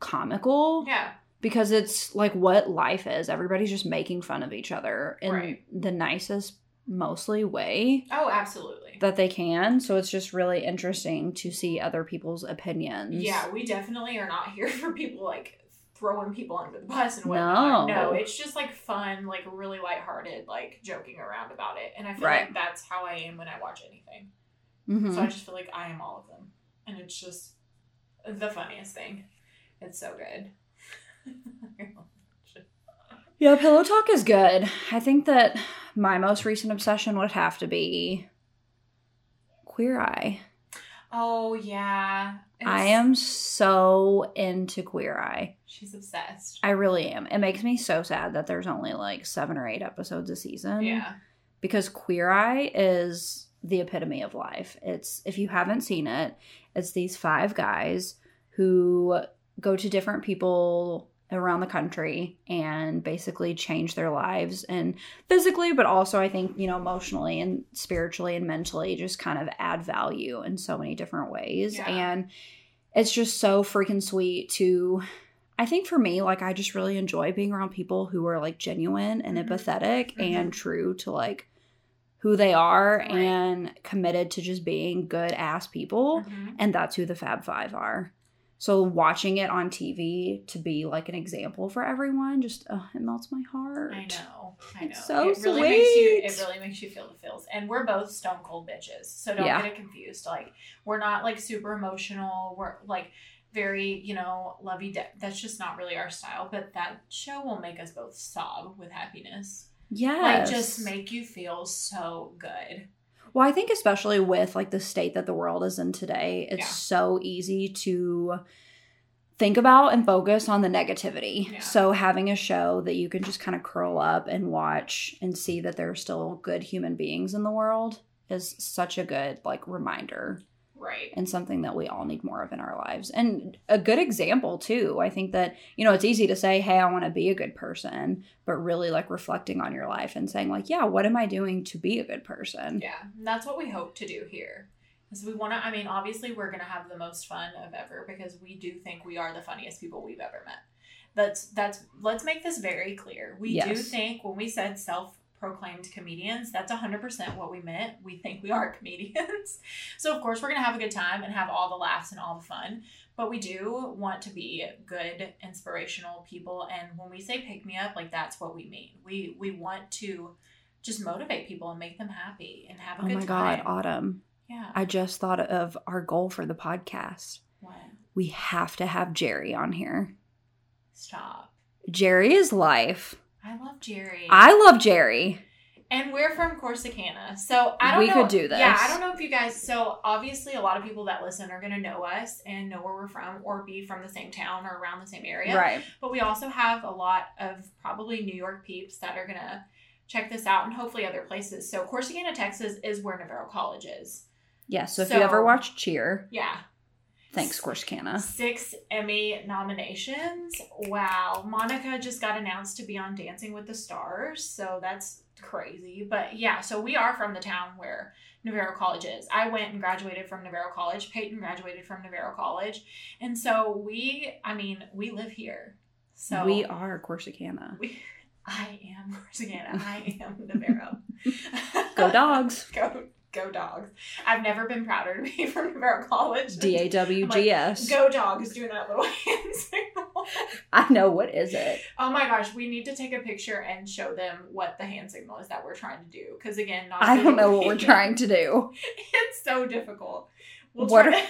comical 0.00 0.84
yeah, 0.86 1.12
because 1.40 1.70
it's 1.70 2.14
like 2.14 2.34
what 2.34 2.68
life 2.68 3.06
is. 3.06 3.28
Everybody's 3.28 3.70
just 3.70 3.86
making 3.86 4.22
fun 4.22 4.42
of 4.42 4.52
each 4.52 4.72
other 4.72 5.16
in 5.22 5.32
Right. 5.32 5.62
the 5.72 5.92
nicest, 5.92 6.54
mostly 6.90 7.44
way 7.44 8.04
oh, 8.10 8.28
absolutely. 8.30 8.98
that 9.00 9.14
they 9.16 9.28
can. 9.28 9.80
So 9.80 9.96
it's 9.96 10.10
just 10.10 10.32
really 10.32 10.64
interesting 10.64 11.32
to 11.34 11.50
see 11.52 11.78
other 11.78 12.02
people's 12.04 12.42
opinions. 12.42 13.14
Yeah, 13.14 13.48
we 13.50 13.64
definitely 13.64 14.18
are 14.18 14.26
not 14.28 14.52
here 14.52 14.68
for 14.80 14.92
people 14.92 15.24
like 15.24 15.56
throwing 15.94 16.34
people 16.34 16.58
under 16.58 16.80
the 16.80 16.86
bus 16.86 17.18
and 17.18 17.26
whatnot. 17.26 17.88
No. 17.88 17.94
No, 17.94 18.12
it's 18.12 18.36
just 18.36 18.56
like 18.56 18.72
fun, 18.74 19.26
like 19.26 19.44
really 19.52 19.78
lighthearted, 19.78 20.48
like 20.48 20.80
joking 20.82 21.18
around 21.20 21.52
about 21.52 21.76
it. 21.76 21.92
And 21.96 22.08
I 22.08 22.14
feel 22.14 22.24
Right. 22.24 22.40
like 22.46 22.54
that's 22.54 22.82
how 22.82 23.06
I 23.06 23.14
am 23.14 23.36
when 23.36 23.46
I 23.48 23.60
watch 23.60 23.82
anything. 23.88 24.32
Mhm. 24.88 25.14
So 25.14 25.20
I 25.22 25.26
just 25.26 25.44
feel 25.44 25.54
like 25.54 25.70
I 25.72 25.90
am 25.90 26.00
all 26.00 26.24
of 26.26 26.36
them. 26.36 26.50
And 26.86 26.98
it's 26.98 27.18
just 27.18 27.52
the 28.26 28.50
funniest 28.50 28.94
thing. 28.94 29.24
It's 29.80 29.98
so 30.00 30.14
good. 30.16 30.50
Yeah, 33.38 33.56
Pillow 33.56 33.82
Talk 33.82 34.10
is 34.10 34.22
good. 34.22 34.70
I 34.92 35.00
think 35.00 35.24
that 35.24 35.56
my 35.96 36.18
most 36.18 36.44
recent 36.44 36.72
obsession 36.72 37.18
would 37.18 37.32
have 37.32 37.58
to 37.58 37.66
be 37.66 38.28
Queer 39.64 40.00
Eye. 40.00 40.40
oh, 41.12 41.54
yeah. 41.54 42.38
I 42.64 42.84
am 42.86 43.14
so 43.14 44.32
into 44.36 44.82
Queer 44.82 45.18
Eye. 45.18 45.56
She's 45.66 45.94
obsessed. 45.94 46.60
I 46.62 46.70
really 46.70 47.08
am. 47.08 47.26
It 47.26 47.38
makes 47.38 47.62
me 47.62 47.76
so 47.76 48.02
sad 48.02 48.34
that 48.34 48.46
there's 48.46 48.66
only 48.66 48.92
like 48.92 49.24
seven 49.24 49.56
or 49.56 49.66
eight 49.66 49.82
episodes 49.82 50.28
a 50.30 50.36
season. 50.36 50.82
yeah. 50.82 51.14
Because 51.60 51.88
Queer 51.88 52.30
Eye 52.30 52.70
is 52.74 53.46
the 53.62 53.80
epitome 53.80 54.22
of 54.22 54.34
life. 54.34 54.76
It's, 54.82 55.22
if 55.24 55.38
you 55.38 55.48
haven't 55.48 55.82
seen 55.82 56.06
it, 56.06 56.34
it's 56.74 56.92
these 56.92 57.16
five 57.16 57.54
guys 57.54 58.16
who 58.50 59.20
go 59.60 59.76
to 59.76 59.88
different 59.88 60.22
people 60.22 61.10
around 61.32 61.60
the 61.60 61.66
country 61.66 62.36
and 62.48 63.02
basically 63.04 63.54
change 63.54 63.94
their 63.94 64.10
lives 64.10 64.64
and 64.64 64.94
physically 65.28 65.72
but 65.72 65.86
also 65.86 66.20
i 66.20 66.28
think 66.28 66.58
you 66.58 66.66
know 66.66 66.76
emotionally 66.76 67.40
and 67.40 67.64
spiritually 67.72 68.34
and 68.36 68.46
mentally 68.46 68.96
just 68.96 69.18
kind 69.18 69.38
of 69.40 69.48
add 69.58 69.82
value 69.84 70.42
in 70.42 70.58
so 70.58 70.76
many 70.76 70.94
different 70.94 71.30
ways 71.30 71.76
Yeah. 71.76 71.86
and 71.88 72.30
it's 72.94 73.12
just 73.12 73.38
so 73.38 73.62
freaking 73.62 74.02
sweet 74.02 74.50
to 74.52 75.02
i 75.58 75.66
think 75.66 75.86
for 75.86 75.98
me 75.98 76.20
like 76.22 76.42
i 76.42 76.52
just 76.52 76.74
really 76.74 76.96
enjoy 76.98 77.30
being 77.32 77.52
around 77.52 77.68
people 77.70 78.06
who 78.06 78.26
are 78.26 78.40
like 78.40 78.58
genuine 78.58 79.20
and 79.22 79.38
Mhm. 79.38 79.46
empathetic 79.48 80.16
Mhm. 80.16 80.34
and 80.34 80.52
true 80.52 80.94
to 80.94 81.10
like 81.12 81.46
who 82.18 82.36
they 82.36 82.52
are 82.52 82.98
Right. 82.98 83.10
and 83.12 83.72
committed 83.82 84.30
to 84.32 84.42
just 84.42 84.64
being 84.64 85.06
good 85.06 85.32
ass 85.32 85.66
people 85.68 86.22
Mhm. 86.22 86.54
and 86.58 86.74
that's 86.74 86.96
who 86.96 87.06
the 87.06 87.14
Fab 87.14 87.44
Five 87.44 87.72
are. 87.74 88.12
So 88.60 88.82
watching 88.82 89.38
it 89.38 89.48
on 89.48 89.70
TV 89.70 90.46
to 90.48 90.58
be 90.58 90.84
like 90.84 91.08
an 91.08 91.14
example 91.14 91.70
for 91.70 91.82
everyone, 91.82 92.42
just 92.42 92.66
uh, 92.68 92.78
it 92.94 93.00
melts 93.00 93.32
my 93.32 93.40
heart. 93.50 93.94
I 93.94 94.04
know. 94.04 94.54
I 94.78 94.84
know. 94.84 94.90
It's 94.90 95.06
so 95.06 95.30
it 95.30 95.38
really 95.42 95.62
makes 95.62 95.96
you 95.96 96.20
it 96.22 96.38
really 96.46 96.58
makes 96.60 96.82
you 96.82 96.90
feel 96.90 97.08
the 97.08 97.18
feels. 97.26 97.46
And 97.50 97.70
we're 97.70 97.86
both 97.86 98.10
stone 98.10 98.36
cold 98.42 98.68
bitches. 98.68 99.06
So 99.06 99.34
don't 99.34 99.46
Yeah. 99.46 99.62
get 99.62 99.72
it 99.72 99.76
confused. 99.76 100.26
Like 100.26 100.52
we're 100.84 100.98
not 100.98 101.24
like 101.24 101.40
super 101.40 101.72
emotional. 101.72 102.54
We're 102.58 102.74
like 102.86 103.06
very, 103.54 103.98
you 104.04 104.12
know, 104.14 104.56
lovey 104.62 104.92
de- 104.92 105.08
that's 105.18 105.40
just 105.40 105.58
not 105.58 105.78
really 105.78 105.96
our 105.96 106.10
style. 106.10 106.46
But 106.52 106.74
that 106.74 107.00
show 107.08 107.42
will 107.42 107.60
make 107.60 107.80
us 107.80 107.92
both 107.92 108.14
sob 108.14 108.74
with 108.78 108.90
happiness. 108.90 109.68
Yeah, 109.88 110.18
Like 110.18 110.50
just 110.50 110.84
make 110.84 111.10
you 111.10 111.24
feel 111.24 111.64
so 111.64 112.34
good. 112.38 112.88
Well, 113.32 113.46
I 113.48 113.52
think 113.52 113.70
especially 113.70 114.20
with 114.20 114.54
like 114.56 114.70
the 114.70 114.80
state 114.80 115.14
that 115.14 115.26
the 115.26 115.34
world 115.34 115.64
is 115.64 115.78
in 115.78 115.92
today, 115.92 116.48
it's 116.50 116.60
Yeah. 116.60 116.66
so 116.66 117.18
easy 117.22 117.68
to 117.68 118.40
think 119.38 119.56
about 119.56 119.92
and 119.92 120.04
focus 120.04 120.48
on 120.48 120.60
the 120.60 120.68
negativity. 120.68 121.50
Yeah. 121.52 121.60
So 121.60 121.92
having 121.92 122.28
a 122.30 122.36
show 122.36 122.82
that 122.82 122.96
you 122.96 123.08
can 123.08 123.22
just 123.22 123.40
kind 123.40 123.54
of 123.56 123.62
curl 123.62 123.98
up 123.98 124.26
and 124.28 124.48
watch 124.50 125.14
and 125.22 125.36
see 125.36 125.60
that 125.62 125.76
there 125.76 125.88
are 125.90 125.94
still 125.94 126.40
good 126.42 126.62
human 126.62 126.94
beings 126.96 127.32
in 127.34 127.42
the 127.42 127.50
world 127.50 128.00
is 128.28 128.54
such 128.58 128.98
a 128.98 129.04
good 129.04 129.38
like 129.44 129.66
reminder 129.66 130.40
Right. 130.80 131.12
and 131.14 131.28
something 131.28 131.62
that 131.62 131.76
we 131.76 131.88
all 131.88 132.06
need 132.06 132.24
more 132.24 132.42
of 132.42 132.52
in 132.52 132.60
our 132.60 132.76
lives. 132.78 133.10
And 133.10 133.58
a 133.68 133.78
good 133.78 133.98
example 133.98 134.56
too. 134.56 134.98
I 134.98 135.10
think 135.10 135.32
that, 135.32 135.56
you 135.76 135.84
know, 135.84 135.92
it's 135.92 136.04
easy 136.04 136.26
to 136.26 136.34
say, 136.34 136.60
"Hey, 136.60 136.78
I 136.78 136.90
want 136.90 137.04
to 137.04 137.10
be 137.10 137.28
a 137.28 137.34
good 137.34 137.54
person," 137.54 138.24
but 138.46 138.54
really 138.54 138.90
like 138.90 139.10
reflecting 139.10 139.60
on 139.60 139.74
your 139.74 139.86
life 139.88 140.16
and 140.16 140.30
saying 140.30 140.48
like, 140.48 140.70
"Yeah, 140.70 140.84
what 140.84 141.04
am 141.04 141.16
I 141.16 141.26
doing 141.26 141.64
to 141.64 141.78
be 141.78 141.98
a 141.98 142.04
good 142.04 142.24
person?" 142.24 142.80
Yeah, 142.82 142.94
and 143.16 143.26
that's 143.26 143.46
what 143.46 143.58
we 143.58 143.68
hope 143.68 143.94
to 143.96 144.06
do 144.06 144.24
here. 144.30 144.68
Is 145.12 145.24
we 145.24 145.34
want 145.34 145.52
to. 145.52 145.64
I 145.64 145.70
mean, 145.70 145.86
obviously, 145.86 146.32
we're 146.32 146.50
gonna 146.50 146.64
have 146.64 146.88
the 146.88 146.96
most 146.96 147.26
fun 147.26 147.50
of 147.66 147.74
ever 147.74 148.04
because 148.06 148.38
we 148.40 148.54
do 148.54 148.72
think 148.74 149.04
we 149.04 149.18
are 149.18 149.34
the 149.34 149.42
funniest 149.42 149.80
people 149.80 150.02
we've 150.02 150.20
ever 150.20 150.42
met. 150.46 150.60
That's 151.14 151.46
that's. 151.46 151.80
Let's 152.00 152.24
make 152.24 152.42
this 152.42 152.58
very 152.58 152.94
clear. 152.96 153.36
We 153.40 153.60
do 153.60 153.74
think 153.74 154.24
when 154.24 154.36
we 154.36 154.48
said 154.48 154.78
self-proclaimed 155.40 155.90
comedians, 155.92 156.52
that's 156.52 156.72
hundred 156.72 157.00
percent 157.00 157.36
what 157.36 157.50
we 157.50 157.60
meant. 157.60 157.94
We 158.02 158.18
think 158.18 158.42
we 158.42 158.50
are 158.50 158.70
comedians. 158.78 159.58
so 159.98 160.14
of 160.16 160.22
course, 160.22 160.42
we're 160.42 160.48
gonna 160.48 160.62
have 160.62 160.76
a 160.76 160.78
good 160.78 160.90
time 160.90 161.22
and 161.22 161.32
have 161.32 161.48
all 161.50 161.68
the 161.68 161.76
laughs 161.76 162.12
and 162.12 162.20
all 162.20 162.36
the 162.38 162.46
fun. 162.46 162.82
But 163.16 163.30
we 163.30 163.38
do 163.38 163.94
want 163.98 164.22
to 164.22 164.30
be 164.30 164.66
good, 164.86 165.34
inspirational 165.42 166.26
people. 166.28 166.68
And 166.72 166.88
when 166.96 167.10
we 167.10 167.20
say 167.20 167.42
pick 167.42 167.66
me 167.66 167.76
up, 167.76 167.96
like 167.96 168.10
that's 168.10 168.40
what 168.40 168.54
we 168.54 168.68
mean. 168.68 168.90
We 169.04 169.36
we 169.38 169.50
want 169.52 169.90
to 169.92 170.30
just 170.82 171.04
motivate 171.04 171.46
people 171.48 171.70
and 171.70 171.78
make 171.78 171.98
them 171.98 172.08
happy 172.08 172.66
and 172.70 172.78
have 172.80 172.98
a 172.98 173.02
Oh 173.04 173.08
good 173.08 173.14
my 173.14 173.20
time. 173.26 173.58
god, 173.58 173.62
Autumn. 173.66 174.22
Yeah. 174.48 174.70
I 174.74 174.84
just 174.84 175.20
thought 175.20 175.38
of 175.40 175.76
our 175.86 176.00
goal 176.00 176.28
for 176.30 176.44
the 176.46 176.54
podcast. 176.54 177.40
What? 177.60 177.74
We 178.14 178.28
have 178.28 178.76
to 178.76 178.86
have 178.86 179.12
Jerry 179.12 179.54
on 179.54 179.72
here. 179.72 180.16
Stop. 180.92 181.52
Jerry 181.90 182.32
is 182.34 182.52
life. 182.52 183.14
I 183.44 183.56
love 183.56 183.80
Jerry. 183.80 184.26
I 184.30 184.56
love 184.58 184.80
Jerry. 184.80 185.44
and 185.92 186.12
we're 186.12 186.30
from 186.36 186.60
Corsicana. 186.60 187.36
So 187.36 187.74
I 187.80 187.90
don't 187.92 188.00
We 188.00 188.06
know. 188.06 188.14
could 188.14 188.28
do 188.28 188.46
this. 188.46 188.58
Yeah, 188.60 188.76
I 188.78 188.86
don't 188.86 189.00
know 189.00 189.12
if 189.12 189.20
you 189.20 189.28
guys 189.28 189.60
so 189.60 189.98
obviously 190.04 190.54
a 190.54 190.60
lot 190.60 190.76
of 190.76 190.84
people 190.84 191.04
that 191.06 191.22
listen 191.22 191.50
are 191.50 191.60
gonna 191.60 191.78
know 191.80 192.04
us 192.04 192.40
and 192.46 192.68
know 192.70 192.80
where 192.80 192.94
we're 192.94 193.08
from 193.08 193.40
or 193.42 193.64
be 193.64 193.84
from 193.86 194.02
the 194.02 194.08
same 194.08 194.30
town 194.30 194.66
or 194.66 194.78
around 194.78 195.00
the 195.00 195.06
same 195.06 195.24
area. 195.24 195.56
Right. 195.56 195.82
But 196.00 196.12
we 196.12 196.20
also 196.20 196.48
have 196.48 196.84
a 196.84 196.90
lot 196.90 197.28
of 197.40 197.66
probably 197.82 198.22
New 198.22 198.34
York 198.36 198.64
peeps 198.64 198.98
that 198.98 199.16
are 199.18 199.26
gonna 199.26 199.64
check 200.06 200.30
this 200.30 200.46
out 200.46 200.64
and 200.66 200.74
hopefully 200.74 201.06
other 201.06 201.22
places. 201.22 201.68
So 201.68 201.84
Corsicana, 201.84 202.34
Texas 202.34 202.76
is 202.84 203.00
where 203.02 203.18
Navarro 203.18 203.48
College 203.48 203.86
is. 203.86 204.24
Yeah. 204.68 204.84
So 204.84 205.02
if 205.02 205.10
you 205.12 205.20
ever 205.20 205.42
watch 205.42 205.74
Cheer, 205.76 206.28
Yeah. 206.30 206.56
Thanks, 207.32 207.60
Corsicana. 207.60 208.20
Six 208.20 208.74
Emmy 208.90 209.42
nominations. 209.46 210.54
Wow. 210.78 211.44
Monica 211.46 211.98
just 211.98 212.20
got 212.20 212.38
announced 212.38 212.76
to 212.78 212.82
be 212.84 212.98
on 212.98 213.14
Dancing 213.14 213.52
with 213.52 213.66
the 213.66 213.74
Stars. 213.74 214.44
So 214.44 214.78
that's 214.80 215.22
crazy. 215.40 216.06
But 216.08 216.36
yeah, 216.36 216.60
so 216.60 216.80
we 216.80 216.96
are 216.96 217.14
from 217.14 217.34
the 217.34 217.40
town 217.40 217.70
where 217.76 218.14
Navarro 218.44 218.74
College 218.76 219.04
is. 219.04 219.26
I 219.32 219.48
went 219.48 219.72
and 219.72 219.80
graduated 219.80 220.28
from 220.28 220.42
Navarro 220.42 220.72
College. 220.74 221.10
Peyton 221.10 221.38
graduated 221.38 221.86
from 221.86 222.02
Navarro 222.02 222.34
College. 222.34 222.84
And 223.20 223.36
so 223.36 223.76
we, 223.76 224.34
I 224.44 224.54
mean, 224.54 224.84
we 224.92 225.10
live 225.10 225.32
here. 225.32 225.76
So 226.14 226.44
we 226.44 226.64
are 226.64 227.00
Corsicana. 227.00 227.78
we 227.78 227.98
I 228.46 228.80
am 228.96 229.14
Corsicana. 229.14 229.80
I 229.80 230.18
am 230.20 230.36
Navarro. 230.46 230.98
Go 231.96 232.10
dogs. 232.10 232.70
go 232.74 233.04
go 233.32 233.50
dogs. 233.50 233.90
I've 234.26 234.42
never 234.42 234.66
been 234.66 234.84
prouder 234.84 235.16
to 235.16 235.22
be 235.22 235.46
from 235.52 235.72
Navarro 235.74 236.06
College. 236.06 236.56
D 236.56 236.76
A 236.76 236.88
W 236.88 237.26
G 237.28 237.50
S. 237.50 237.88
Go 237.88 238.08
dogs 238.08 238.52
doing 238.52 238.68
that 238.70 238.88
little 238.88 239.04
hand 239.26 239.54
signal. 239.54 240.26
I 240.72 240.86
know. 240.92 241.10
What 241.10 241.34
is 241.34 241.54
it? 241.54 241.80
Oh 241.98 242.10
my 242.10 242.24
gosh, 242.26 242.54
we 242.54 242.68
need 242.68 242.84
to 242.86 242.94
take 242.96 243.12
a 243.12 243.20
picture 243.20 243.60
and 243.62 243.88
show 243.88 244.14
them 244.14 244.38
what 244.52 244.76
the 244.78 244.84
hand 244.84 245.10
signal 245.10 245.38
is 245.38 245.48
that 245.48 245.64
we're 245.64 245.74
trying 245.74 246.04
to 246.04 246.10
do. 246.10 246.24
Because 246.38 246.58
again, 246.58 246.88
not 246.88 247.02
I 247.02 247.22
don't 247.22 247.36
know 247.36 247.52
what 247.52 247.66
we're 247.66 247.78
trying 247.78 248.14
to 248.16 248.26
do. 248.26 248.72
It's 249.12 249.42
so 249.44 249.66
difficult. 249.66 250.28
We'll 250.74 250.86
What 250.86 251.06
are- 251.06 251.12
to- 251.12 251.22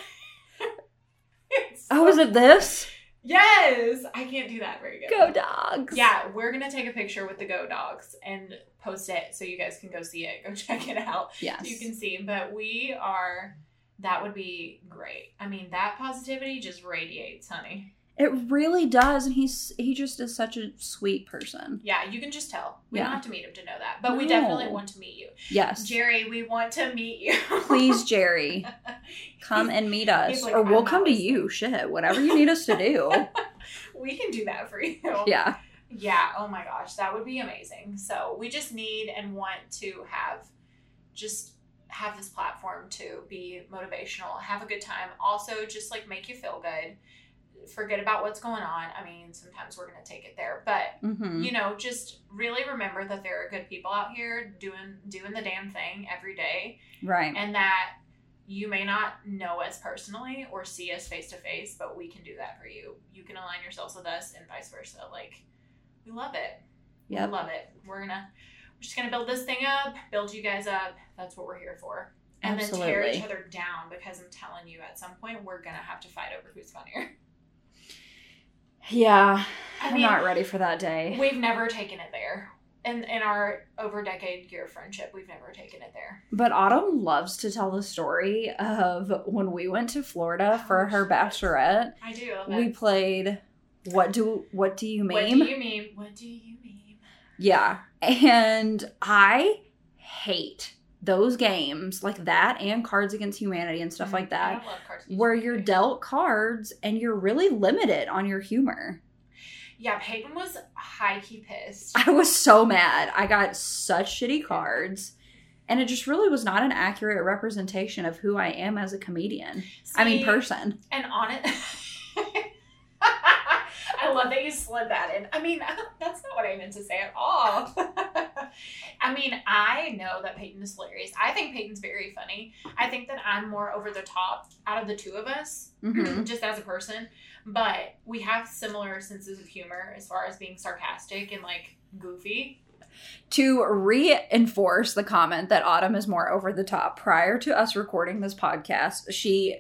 It's 1.51 1.87
Oh, 1.91 2.07
is 2.09 2.19
it 2.19 2.33
this? 2.33 2.87
Yes, 3.23 4.05
I 4.15 4.25
can't 4.25 4.49
do 4.49 4.61
that 4.61 4.81
very 4.81 5.01
good. 5.01 5.11
Go 5.11 5.33
dogs. 5.33 5.97
Yeah, 5.97 6.29
we're 6.35 6.53
gonna 6.53 6.71
take 6.71 6.87
a 6.87 6.93
picture 6.93 7.27
with 7.27 7.39
the 7.39 7.45
Go 7.45 7.67
Dogs 7.67 8.17
and 8.25 8.57
post 8.83 9.09
it 9.09 9.35
so 9.35 9.45
you 9.45 9.59
guys 9.59 9.79
can 9.79 9.91
go 9.91 10.03
see 10.03 10.27
it. 10.27 10.43
Go 10.47 10.55
check 10.55 10.89
it 10.89 10.97
out. 10.97 11.31
Yes. 11.41 11.69
you 11.69 11.77
can 11.79 11.95
see. 11.95 12.19
But 12.25 12.53
we 12.53 12.97
are. 12.99 13.57
That 13.99 14.23
would 14.23 14.33
be 14.33 14.81
great. 14.89 15.35
I 15.39 15.47
mean, 15.47 15.69
that 15.73 15.97
positivity 15.99 16.59
just 16.61 16.83
radiates, 16.83 17.47
honey. 17.49 17.93
It 18.19 18.31
really 18.51 18.85
does, 18.85 19.25
and 19.25 19.35
he's 19.35 19.73
he 19.79 19.95
just 19.95 20.21
is 20.21 20.37
such 20.37 20.59
a 20.59 20.73
sweet 20.77 21.27
person. 21.27 21.81
Yeah, 21.83 22.05
you 22.11 22.21
can 22.21 22.31
just 22.31 22.51
tell. 22.51 22.81
We 22.91 22.99
Yeah. 22.99 23.05
don't 23.05 23.15
have 23.15 23.23
to 23.25 23.31
meet 23.31 23.45
him 23.47 23.55
to 23.55 23.65
know 23.65 23.79
that, 23.79 23.99
but 24.03 24.17
we 24.19 24.27
definitely 24.27 24.69
want 24.69 24.89
to 24.91 24.99
meet 24.99 25.17
you, 25.17 25.29
Yes. 25.49 25.85
Jerry. 25.85 26.29
We 26.29 26.43
want 26.43 26.73
to 26.73 26.93
meet 26.95 27.21
you. 27.21 27.33
Please, 27.63 28.05
Jerry, 28.11 28.67
come 29.41 29.71
and 29.71 29.91
meet 29.91 30.11
us, 30.11 30.43
like, 30.43 30.55
or 30.55 30.63
we'll 30.63 30.85
come 30.85 31.07
to 31.07 31.11
you. 31.11 31.49
Shit, 31.49 31.91
whatever 31.91 32.21
you 32.21 32.35
need 32.35 32.51
us 32.51 32.67
to 32.67 32.77
do. 32.77 33.11
we 33.95 34.19
can 34.19 34.31
do 34.31 34.45
that 34.45 34.69
for 34.69 34.83
you. 34.83 34.99
yeah. 35.27 35.57
Yeah, 35.89 36.33
oh 36.39 36.47
my 36.47 36.63
gosh, 36.65 36.95
that 36.97 37.15
would 37.15 37.25
be 37.25 37.41
amazing. 37.41 37.97
So 37.97 38.37
we 38.39 38.49
just 38.51 38.73
need 38.73 39.09
and 39.09 39.35
want 39.35 39.59
to 39.81 40.05
have 40.09 40.47
just 41.15 41.53
have 41.89 42.17
this 42.17 42.29
platform 42.29 42.89
to 42.91 43.23
be 43.29 43.63
motivational, 43.73 44.41
have 44.41 44.63
a 44.63 44.67
good 44.67 44.81
time, 44.81 45.09
also 45.19 45.65
just 45.67 45.91
like 45.91 46.09
make 46.09 46.29
you 46.29 46.37
feel 46.37 46.61
good. 46.63 46.97
Forget 47.75 48.01
about 48.01 48.23
what's 48.23 48.41
going 48.41 48.63
on. 48.63 48.89
I 48.99 49.05
mean, 49.05 49.33
sometimes 49.33 49.77
we're 49.77 49.87
gonna 49.87 50.05
take 50.05 50.25
it 50.25 50.35
there, 50.37 50.63
but 50.67 50.97
hmm 51.01 51.43
you 51.43 51.53
know, 51.53 51.75
just 51.77 52.19
really 52.31 52.63
remember 52.69 53.05
that 53.07 53.23
there 53.23 53.45
are 53.45 53.51
good 53.51 53.69
people 53.69 53.91
out 53.93 54.13
here 54.15 54.55
doing 54.59 54.97
doing 55.09 55.33
the 55.33 55.43
damn 55.43 55.71
thing 55.71 56.07
every 56.15 56.35
day 56.35 56.79
Right. 57.03 57.35
and 57.37 57.55
that 57.55 57.93
you 58.47 58.67
may 58.69 58.85
not 58.85 59.15
know 59.27 59.61
us 59.61 59.79
personally 59.79 60.47
or 60.51 60.65
see 60.65 60.91
us 60.93 61.07
face 61.07 61.31
to 61.31 61.37
face, 61.37 61.77
but 61.79 61.97
we 61.97 62.09
can 62.09 62.25
do 62.25 62.35
that 62.37 62.61
for 62.61 62.67
you. 62.67 62.97
You 63.15 63.23
can 63.23 63.37
align 63.37 63.63
yourselves 63.63 63.95
with 63.95 64.07
us 64.07 64.35
and 64.37 64.45
vice 64.49 64.71
versa. 64.71 64.99
Like, 65.13 65.35
we 66.05 66.11
love 66.11 66.35
it. 66.35 66.61
Yeah. 67.09 67.27
We 67.27 67.33
love 67.33 67.49
it. 67.49 67.71
We're 67.87 68.01
gonna 68.01 68.29
we're 68.77 68.83
just 68.83 68.97
gonna 68.97 69.11
build 69.11 69.29
this 69.29 69.45
thing 69.45 69.65
up, 69.67 69.95
build 70.11 70.33
you 70.35 70.43
guys 70.43 70.67
up. 70.67 70.97
That's 71.17 71.37
what 71.37 71.47
we're 71.47 71.59
here 71.59 71.77
for. 71.81 72.13
And 72.43 72.59
then 72.59 72.71
tear 72.71 73.07
each 73.07 73.23
other 73.23 73.47
down 73.51 73.91
because 73.91 74.19
I'm 74.19 74.31
telling 74.31 74.67
you, 74.67 74.81
at 74.81 74.99
some 74.99 75.11
point 75.21 75.45
we're 75.45 75.61
gonna 75.63 75.77
have 75.77 76.01
to 76.01 76.09
fight 76.09 76.31
over 76.39 76.51
who's 76.55 76.71
funnier. 76.73 77.13
Yeah. 78.91 79.45
I 79.83 79.89
I'm 79.89 79.95
mean, 79.95 80.03
not 80.03 80.25
ready 80.25 80.43
for 80.43 80.59
that 80.59 80.79
day. 80.79 81.17
We've 81.19 81.37
never 81.37 81.67
taken 81.67 82.01
it 82.01 82.11
there. 82.13 82.51
In 82.85 83.05
in 83.05 83.23
our 83.23 83.65
over 83.79 84.03
decade 84.03 84.51
year 84.51 84.67
friendship, 84.67 85.11
we've 85.15 85.29
never 85.29 85.53
taken 85.53 85.83
it 85.83 85.93
there. 85.93 86.23
But 86.33 86.53
Autumn 86.53 87.03
loves 87.05 87.37
to 87.39 87.51
tell 87.51 87.71
the 87.71 87.83
story 87.83 88.51
of 88.59 89.13
when 89.27 89.53
we 89.53 89.69
went 89.69 89.91
to 89.91 90.03
Florida 90.03 90.65
for 90.67 90.87
Oh, 90.87 90.91
her 90.91 91.07
bachelorette. 91.07 91.93
I 92.03 92.13
do 92.13 92.37
We 92.49 92.71
played 92.71 93.39
what 93.87 94.13
do 94.13 94.45
what 94.53 94.77
do 94.77 94.87
you 94.87 95.05
Meme? 95.05 95.15
What 95.15 95.29
do 95.29 95.51
you 95.51 95.57
mean? 95.59 95.89
What 95.95 96.17
do 96.17 96.27
you 96.27 96.57
mean? 96.63 96.99
Yeah. 97.39 97.79
And 98.03 98.91
I 99.03 99.61
hate 99.97 100.75
those 101.03 101.37
games 101.37 102.03
like 102.03 102.25
that 102.25 102.61
and 102.61 102.85
Cards 102.85 103.15
Against 103.15 103.39
Humanity 103.39 103.81
and 103.81 103.93
stuff 103.93 104.13
like 104.13 104.31
Mm, 104.31 104.35
I 104.35 104.37
that 104.37 104.53
don't 104.53 104.67
love 104.67 104.79
cards 104.87 105.07
games 105.07 105.19
where 105.19 105.35
you're 105.35 105.59
dealt 105.59 106.01
cards 106.01 106.73
and 106.83 106.99
you're 106.99 107.17
really 107.17 107.49
limited 107.49 108.09
on 108.09 108.27
your 108.27 108.41
humor. 108.41 109.03
Yeah, 109.79 109.99
Peyton 109.99 110.35
was 110.35 110.59
high 110.75 111.21
key 111.21 111.45
pissed. 111.49 111.97
I 111.97 112.11
was 112.11 112.35
so 112.35 112.67
mad. 112.67 113.11
I 113.17 113.27
got 113.27 113.57
such 113.57 114.21
shitty 114.21 114.45
cards 114.47 115.13
and 115.71 115.81
it 115.81 115.87
just 115.87 116.09
really 116.09 116.29
was 116.29 116.45
not 116.45 116.65
an 116.65 116.73
accurate 116.73 117.25
representation 117.25 118.05
of 118.05 118.19
who 118.19 118.37
I 118.37 118.49
am 118.49 118.77
as 118.77 118.93
a 118.93 118.99
comedian. 118.99 119.63
I 119.95 120.05
mean 120.05 120.25
person. 120.25 120.81
And 120.91 121.07
on 121.07 121.31
it, 121.31 121.47
I 123.01 124.13
love 124.13 124.31
that 124.31 124.43
you 124.43 124.51
slid 124.51 124.91
that 124.91 125.15
in. 125.17 125.29
I 125.33 125.41
mean, 125.41 125.61
that's 126.01 126.23
not 126.25 126.35
what 126.35 126.45
I 126.45 126.57
meant 126.57 126.73
to 126.73 126.83
say 126.83 126.99
at 127.01 127.13
all. 127.17 127.73
I 129.01 129.13
mean, 129.15 129.33
I 129.47 129.91
know 129.99 130.21
that 130.23 130.37
Peyton 130.37 130.63
is 130.63 130.75
hilarious. 130.75 131.11
I 131.21 131.33
think 131.33 131.55
Peyton's 131.55 131.81
very 131.81 132.13
funny. 132.15 132.53
I 132.79 132.89
think 132.89 133.09
that 133.09 133.19
I'm 133.25 133.49
more 133.49 133.73
over 133.73 133.91
the 133.91 134.03
top 134.03 134.51
out 134.67 134.83
of 134.83 134.89
the 134.89 134.97
two 134.97 135.13
of 135.13 135.27
us, 135.27 135.73
Mhm. 135.83 136.25
just 136.27 136.43
as 136.43 136.59
a 136.59 136.63
person. 136.63 137.09
But 137.47 137.97
we 138.05 138.21
have 138.21 138.47
similar 138.47 139.01
senses 139.01 139.39
of 139.41 139.47
humor 139.47 139.95
as 139.97 140.07
far 140.07 140.27
as 140.27 140.37
being 140.37 140.59
sarcastic 140.59 141.33
and 141.33 141.43
like 141.43 141.77
goofy. 141.99 142.63
to 143.31 143.65
reinforce 143.65 144.95
the 144.95 145.05
comment 145.05 145.49
that 145.49 145.65
Autumn 145.65 145.95
is 145.95 146.09
more 146.09 146.31
over 146.31 146.53
the 146.53 146.65
top, 146.65 146.99
prior 146.99 147.39
to 147.39 147.57
us 147.57 147.77
recording 147.77 148.21
this 148.21 148.35
podcast, 148.35 149.13
she 149.13 149.57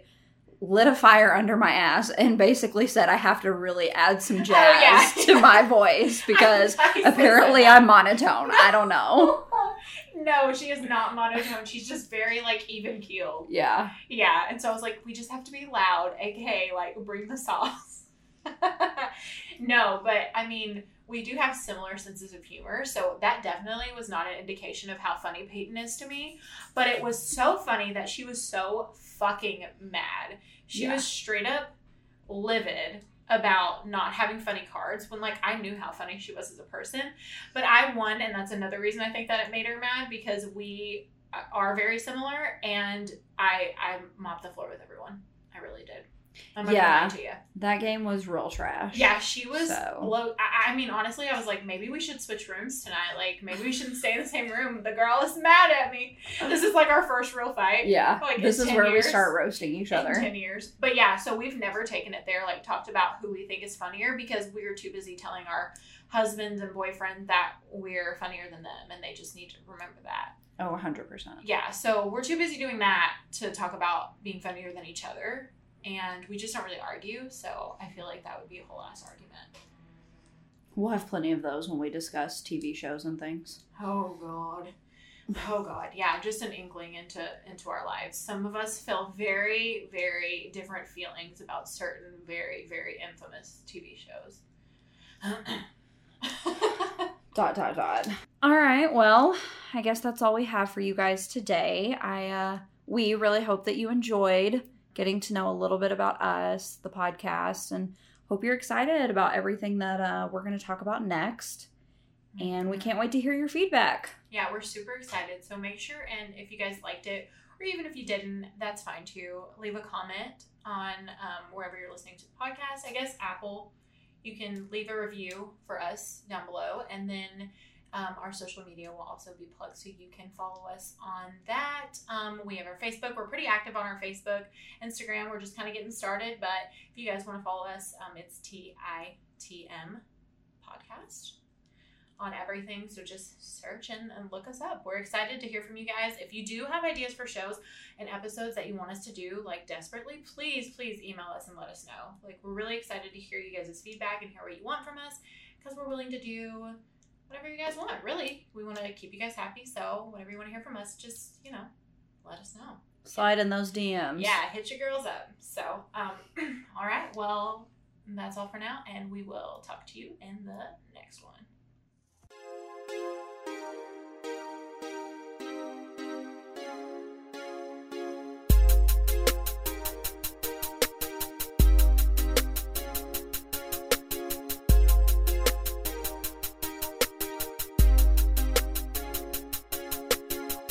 lit 0.60 0.86
a 0.86 0.94
fire 0.94 1.34
under 1.34 1.56
my 1.56 1.72
ass 1.72 2.10
and 2.10 2.36
basically 2.36 2.86
said 2.86 3.08
I 3.08 3.16
have 3.16 3.40
to 3.42 3.52
really 3.52 3.90
add 3.90 4.22
some 4.22 4.40
oh, 4.40 4.44
jazz 4.44 4.56
Oh, 4.56 4.80
yeah. 4.80 5.24
to 5.26 5.40
my 5.40 5.62
voice 5.62 6.22
because 6.26 6.76
I 6.78 6.92
said 7.02 7.12
apparently. 7.12 7.66
I'm 7.66 7.86
monotone. 7.86 8.50
I 8.52 8.70
don't 8.70 8.88
know. 8.88 9.44
no, 10.16 10.52
she 10.52 10.70
is 10.70 10.82
not 10.82 11.14
monotone. 11.14 11.64
She's 11.64 11.88
just 11.88 12.10
very 12.10 12.40
like 12.40 12.68
even 12.68 13.00
keeled. 13.00 13.46
Yeah. 13.48 13.90
Yeah, 14.08 14.42
and 14.50 14.60
so 14.60 14.70
I 14.70 14.72
was 14.72 14.82
like, 14.82 15.00
we 15.04 15.12
just 15.12 15.30
have 15.30 15.44
to 15.44 15.52
be 15.52 15.66
loud, 15.70 16.12
aka 16.18 16.72
like 16.74 16.96
bring 16.96 17.28
the 17.28 17.36
sauce. 17.36 17.99
no, 19.61 20.00
but 20.05 20.31
I 20.35 20.46
mean, 20.46 20.83
we 21.07 21.22
do 21.22 21.37
have 21.37 21.55
similar 21.57 21.96
senses 21.98 22.33
of 22.33 22.44
humor, 22.44 22.85
so 22.85 23.18
that 23.20 23.42
definitely 23.42 23.87
was 23.96 24.09
not 24.09 24.26
an 24.26 24.38
indication 24.38 24.90
of 24.90 24.98
how 24.98 25.16
funny 25.16 25.44
Peyton 25.44 25.76
is 25.76 25.96
to 25.98 26.07
me. 26.07 26.40
But 26.74 26.87
it 26.87 27.03
was 27.03 27.18
so 27.18 27.57
funny 27.59 27.92
that 27.92 28.09
she 28.09 28.24
was 28.24 28.42
so 28.42 28.90
fucking 28.94 29.66
mad. 29.81 30.38
She 30.66 30.85
Yeah. 30.85 30.94
was 30.94 31.07
straight 31.07 31.46
up 31.46 31.76
livid 32.29 33.05
about 33.29 33.88
not 33.88 34.12
having 34.12 34.40
funny 34.40 34.66
cards 34.72 35.11
when 35.11 35.20
like 35.20 35.38
I 35.42 35.57
knew 35.57 35.76
how 35.76 35.92
funny 35.92 36.18
she 36.18 36.35
was 36.35 36.50
as 36.50 36.59
a 36.59 36.64
person. 36.64 37.03
But 37.55 37.64
I 37.64 37.94
won 37.94 38.20
and 38.20 38.35
that's 38.35 38.53
another 38.53 38.81
reason 38.81 39.03
I 39.03 39.11
think 39.11 39.29
that 39.29 39.46
it 39.46 39.53
made 39.53 39.66
her 39.66 39.79
mad 39.79 40.09
because 40.11 40.46
we 40.48 41.09
uh, 41.33 41.42
are 41.53 41.76
very 41.76 41.98
similar 41.98 42.61
and 42.64 43.11
I 43.38 43.72
I 43.79 44.00
mopped 44.16 44.42
the 44.42 44.50
floor 44.50 44.68
with 44.70 44.81
everyone. 44.83 45.22
I 45.55 45.59
really 45.59 45.85
did. 45.85 46.05
I'm 46.57 46.70
Yeah. 46.70 47.09
gonna 47.09 47.20
you. 47.22 47.31
That 47.57 47.81
game 47.81 48.05
was 48.05 48.26
real 48.29 48.50
trash. 48.50 48.96
Yeah, 48.96 49.18
she 49.18 49.48
was 49.48 49.68
So- 49.68 49.98
low. 50.03 50.35
I, 50.38 50.70
I 50.70 50.74
mean, 50.76 50.90
honestly, 50.90 51.29
I 51.29 51.37
was 51.37 51.46
like, 51.46 51.64
maybe 51.64 51.88
we 51.88 52.00
should 52.00 52.20
switch 52.20 52.48
rooms 52.48 52.83
tonight. 52.85 53.16
Like, 53.16 53.42
maybe 53.42 53.62
we 53.62 53.72
shouldn't 53.72 53.96
stay 53.96 54.12
in 54.12 54.18
the 54.20 54.26
same 54.29 54.48
room. 54.50 54.83
The 54.83 54.92
girl 54.92 55.20
is 55.22 55.37
mad 55.37 55.70
at 55.70 55.92
me. 55.92 56.18
This 56.40 56.62
is 56.62 56.74
like 56.74 56.88
our 56.88 57.03
first 57.03 57.35
real 57.35 57.53
fight. 57.53 57.87
Yeah. 57.87 58.18
Like, 58.22 58.40
this 58.42 58.59
is 58.59 58.66
10 58.66 58.76
where 58.76 58.90
we 58.92 59.03
start 59.03 59.35
roasting 59.37 59.74
each 59.74 59.92
other. 59.92 60.14
10 60.14 60.35
years. 60.35 60.68
But 60.81 60.94
yeah, 60.96 61.16
so 61.16 61.37
we've 61.37 61.59
never 61.59 61.85
taken 61.85 62.14
it 62.14 62.24
there, 62.26 62.42
like 62.46 62.62
talked 62.62 62.88
about 62.88 63.16
who 63.20 63.33
we 63.33 63.46
think 63.46 63.62
is 63.62 63.76
funnier 63.76 64.16
because 64.16 64.48
we 64.55 64.66
were 64.66 64.74
too 64.74 64.90
busy 64.92 65.16
telling 65.16 65.46
our 65.46 65.74
husbands 66.09 66.61
and 66.61 66.72
boyfriend 66.74 67.29
that 67.29 67.53
we're 67.70 68.16
funnier 68.18 68.44
than 68.50 68.62
them 68.62 68.90
and 68.90 69.03
they 69.03 69.12
just 69.12 69.37
need 69.37 69.50
to 69.50 69.57
remember 69.66 69.98
that. 70.05 70.31
Oh, 70.59 70.76
100%. 70.83 71.29
Yeah, 71.44 71.70
so 71.70 72.07
we're 72.09 72.22
too 72.22 72.37
busy 72.37 72.59
doing 72.59 72.81
that 72.81 73.12
to 73.38 73.50
talk 73.50 73.72
about 73.72 74.22
being 74.22 74.40
funnier 74.40 74.72
than 74.72 74.85
each 74.85 75.05
other. 75.07 75.53
And 75.84 76.26
we 76.28 76.36
just 76.36 76.54
don't 76.54 76.64
really 76.64 76.80
argue, 76.80 77.30
so 77.30 77.76
I 77.80 77.88
feel 77.88 78.06
like 78.06 78.22
that 78.24 78.38
would 78.40 78.50
be 78.50 78.58
a 78.58 78.64
whole 78.68 78.82
ass 78.82 79.02
argument. 79.02 79.30
We'll 80.76 80.90
have 80.90 81.06
plenty 81.08 81.32
of 81.32 81.42
those 81.42 81.68
when 81.68 81.78
we 81.78 81.90
discuss 81.90 82.42
TV 82.42 82.74
shows 82.74 83.04
and 83.04 83.18
things. 83.18 83.64
Oh 83.82 84.16
god. 84.20 84.68
Oh 85.48 85.62
god. 85.62 85.90
Yeah, 85.94 86.20
just 86.20 86.42
an 86.42 86.52
inkling 86.52 86.94
into 86.94 87.26
into 87.50 87.70
our 87.70 87.84
lives. 87.84 88.16
Some 88.16 88.46
of 88.46 88.56
us 88.56 88.80
feel 88.80 89.14
very 89.16 89.88
very 89.90 90.50
different 90.52 90.88
feelings 90.88 91.40
about 91.40 91.68
certain 91.68 92.12
very 92.26 92.66
very 92.68 92.98
infamous 93.00 93.62
TV 93.66 93.96
shows. 93.96 94.40
Dot, 97.32 97.54
dot, 97.54 97.76
dot. 97.76 98.08
All 98.42 98.50
right. 98.50 98.92
Well, 98.92 99.36
I 99.72 99.82
guess 99.82 100.00
that's 100.00 100.20
all 100.20 100.34
we 100.34 100.46
have 100.46 100.70
for 100.70 100.80
you 100.80 100.94
guys 100.94 101.28
today. 101.28 101.96
I, 102.00 102.28
uh, 102.28 102.58
we 102.86 103.14
really 103.14 103.42
hope 103.44 103.66
that 103.66 103.76
you 103.76 103.88
enjoyed 103.88 104.62
getting 104.94 105.20
to 105.20 105.33
know 105.33 105.50
a 105.50 105.53
little 105.53 105.79
bit 105.79 105.92
about 105.92 106.20
us, 106.20 106.79
the 106.83 106.90
podcast, 106.90 107.72
and 107.72 107.94
hope 108.29 108.44
you're 108.44 108.55
excited 108.55 109.11
about 109.11 109.35
everything 109.35 109.79
that 109.79 110.00
uh, 110.00 110.29
we're 110.31 110.42
going 110.42 110.59
to 110.59 110.64
talk 110.64 110.81
about 110.81 111.07
next. 111.07 111.68
And 112.40 112.70
we 112.70 112.79
can't 112.79 112.98
wait 112.98 113.11
to 113.12 113.20
hear 113.20 113.35
your 113.35 113.48
feedback. 113.48 114.11
Yeah, 114.31 114.46
we're 114.53 114.61
super 114.61 114.92
excited. 114.92 115.44
So 115.44 115.57
make 115.57 115.81
sure 115.81 116.07
and 116.07 116.35
if 116.37 116.53
you 116.53 116.59
guys 116.59 116.76
liked 116.83 117.07
it, 117.07 117.29
or 117.59 117.66
even 117.66 117.85
if 117.87 117.96
you 117.96 118.07
didn't, 118.07 118.46
that's 118.59 118.83
fine 118.83 119.05
too. 119.05 119.42
Leave 119.59 119.74
a 119.74 119.81
comment 119.81 120.44
on 120.64 120.92
um, 121.09 121.53
wherever 121.53 121.76
you're 121.76 121.90
listening 121.90 122.16
to 122.18 122.24
the 122.24 122.31
podcast. 122.40 122.88
I 122.88 122.92
guess 122.92 123.16
Apple, 123.20 123.72
you 124.22 124.37
can 124.37 124.68
leave 124.70 124.90
a 124.90 124.98
review 124.98 125.50
for 125.66 125.81
us 125.81 126.22
down 126.29 126.46
below, 126.46 126.83
and 126.90 127.09
then 127.09 127.50
um, 127.92 128.14
our 128.22 128.33
social 128.33 128.64
media 128.64 128.90
will 128.90 129.00
also 129.00 129.33
be 129.38 129.46
plugged, 129.57 129.76
so 129.76 129.88
you 129.88 130.09
can 130.16 130.31
follow 130.37 130.66
us 130.72 130.94
on 131.05 131.33
that. 131.46 131.98
Um, 132.09 132.40
we 132.44 132.57
have 132.57 132.66
our 132.66 132.79
Facebook. 132.81 133.16
We're 133.16 133.26
pretty 133.26 133.46
active 133.46 133.76
on 133.76 133.85
our 133.85 134.00
Facebook, 134.03 134.44
Instagram. 134.85 135.31
We're 135.31 135.40
just 135.40 135.57
kind 135.57 135.68
of 135.68 135.74
getting 135.74 135.90
started, 135.90 136.38
but 136.40 136.70
if 136.90 136.96
you 136.96 137.11
guys 137.11 137.26
want 137.26 137.38
to 137.38 137.44
follow 137.44 137.66
us, 137.66 137.94
um, 138.00 138.16
it's 138.16 138.38
T 138.38 138.74
I 138.79 139.14
T 139.38 139.68
M 139.70 140.00
podcast 140.64 141.33
on 142.20 142.33
everything. 142.35 142.85
So 142.88 143.03
just 143.03 143.61
search 143.61 143.88
and, 143.88 144.12
and 144.14 144.31
look 144.31 144.46
us 144.46 144.61
up. 144.61 144.83
We're 144.85 144.98
excited 144.98 145.40
to 145.40 145.46
hear 145.46 145.62
from 145.62 145.79
you 145.79 145.87
guys. 145.87 146.16
If 146.20 146.35
you 146.35 146.44
do 146.44 146.66
have 146.66 146.85
ideas 146.85 147.14
for 147.14 147.26
shows 147.26 147.61
and 147.98 148.11
episodes 148.11 148.55
that 148.57 148.66
you 148.66 148.74
want 148.74 148.90
us 148.90 149.03
to 149.07 149.12
do, 149.12 149.42
like 149.44 149.66
desperately, 149.66 150.22
please, 150.35 150.74
please 150.76 151.00
email 151.03 151.29
us 151.35 151.48
and 151.48 151.57
let 151.57 151.70
us 151.70 151.87
know. 151.87 152.12
Like, 152.22 152.38
we're 152.42 152.53
really 152.53 152.76
excited 152.76 153.14
to 153.14 153.18
hear 153.18 153.38
you 153.38 153.57
guys' 153.57 153.81
feedback 153.81 154.20
and 154.20 154.31
hear 154.31 154.42
what 154.42 154.55
you 154.55 154.62
want 154.62 154.85
from 154.85 154.98
us 154.98 155.14
because 155.59 155.76
we're 155.79 155.88
willing 155.88 156.11
to 156.11 156.20
do 156.20 156.74
whatever 157.30 157.48
you 157.48 157.56
guys 157.56 157.76
want. 157.76 157.92
Really, 158.02 158.46
we 158.54 158.64
want 158.64 158.78
to 158.78 158.92
keep 158.92 159.14
you 159.14 159.20
guys 159.20 159.34
happy. 159.34 159.64
So, 159.64 160.08
whatever 160.10 160.30
you 160.30 160.36
want 160.36 160.48
to 160.48 160.52
hear 160.52 160.62
from 160.62 160.76
us, 160.76 160.96
just, 160.96 161.38
you 161.44 161.52
know, 161.52 161.62
let 162.28 162.40
us 162.40 162.54
know. 162.56 162.76
Slide 163.04 163.38
in 163.38 163.48
those 163.48 163.70
DMs. 163.70 164.20
Yeah, 164.20 164.50
hit 164.50 164.70
your 164.70 164.78
girls 164.78 165.06
up. 165.06 165.30
So, 165.38 165.62
um, 165.94 166.12
all 166.78 166.86
right. 166.86 167.14
Well, 167.14 167.68
that's 168.08 168.36
all 168.36 168.48
for 168.48 168.58
now, 168.58 168.80
and 168.92 169.10
we 169.10 169.22
will 169.22 169.62
talk 169.66 169.86
to 169.88 169.98
you 169.98 170.10
in 170.20 170.44
the 170.44 170.58
next 170.94 171.22
one. 171.22 171.34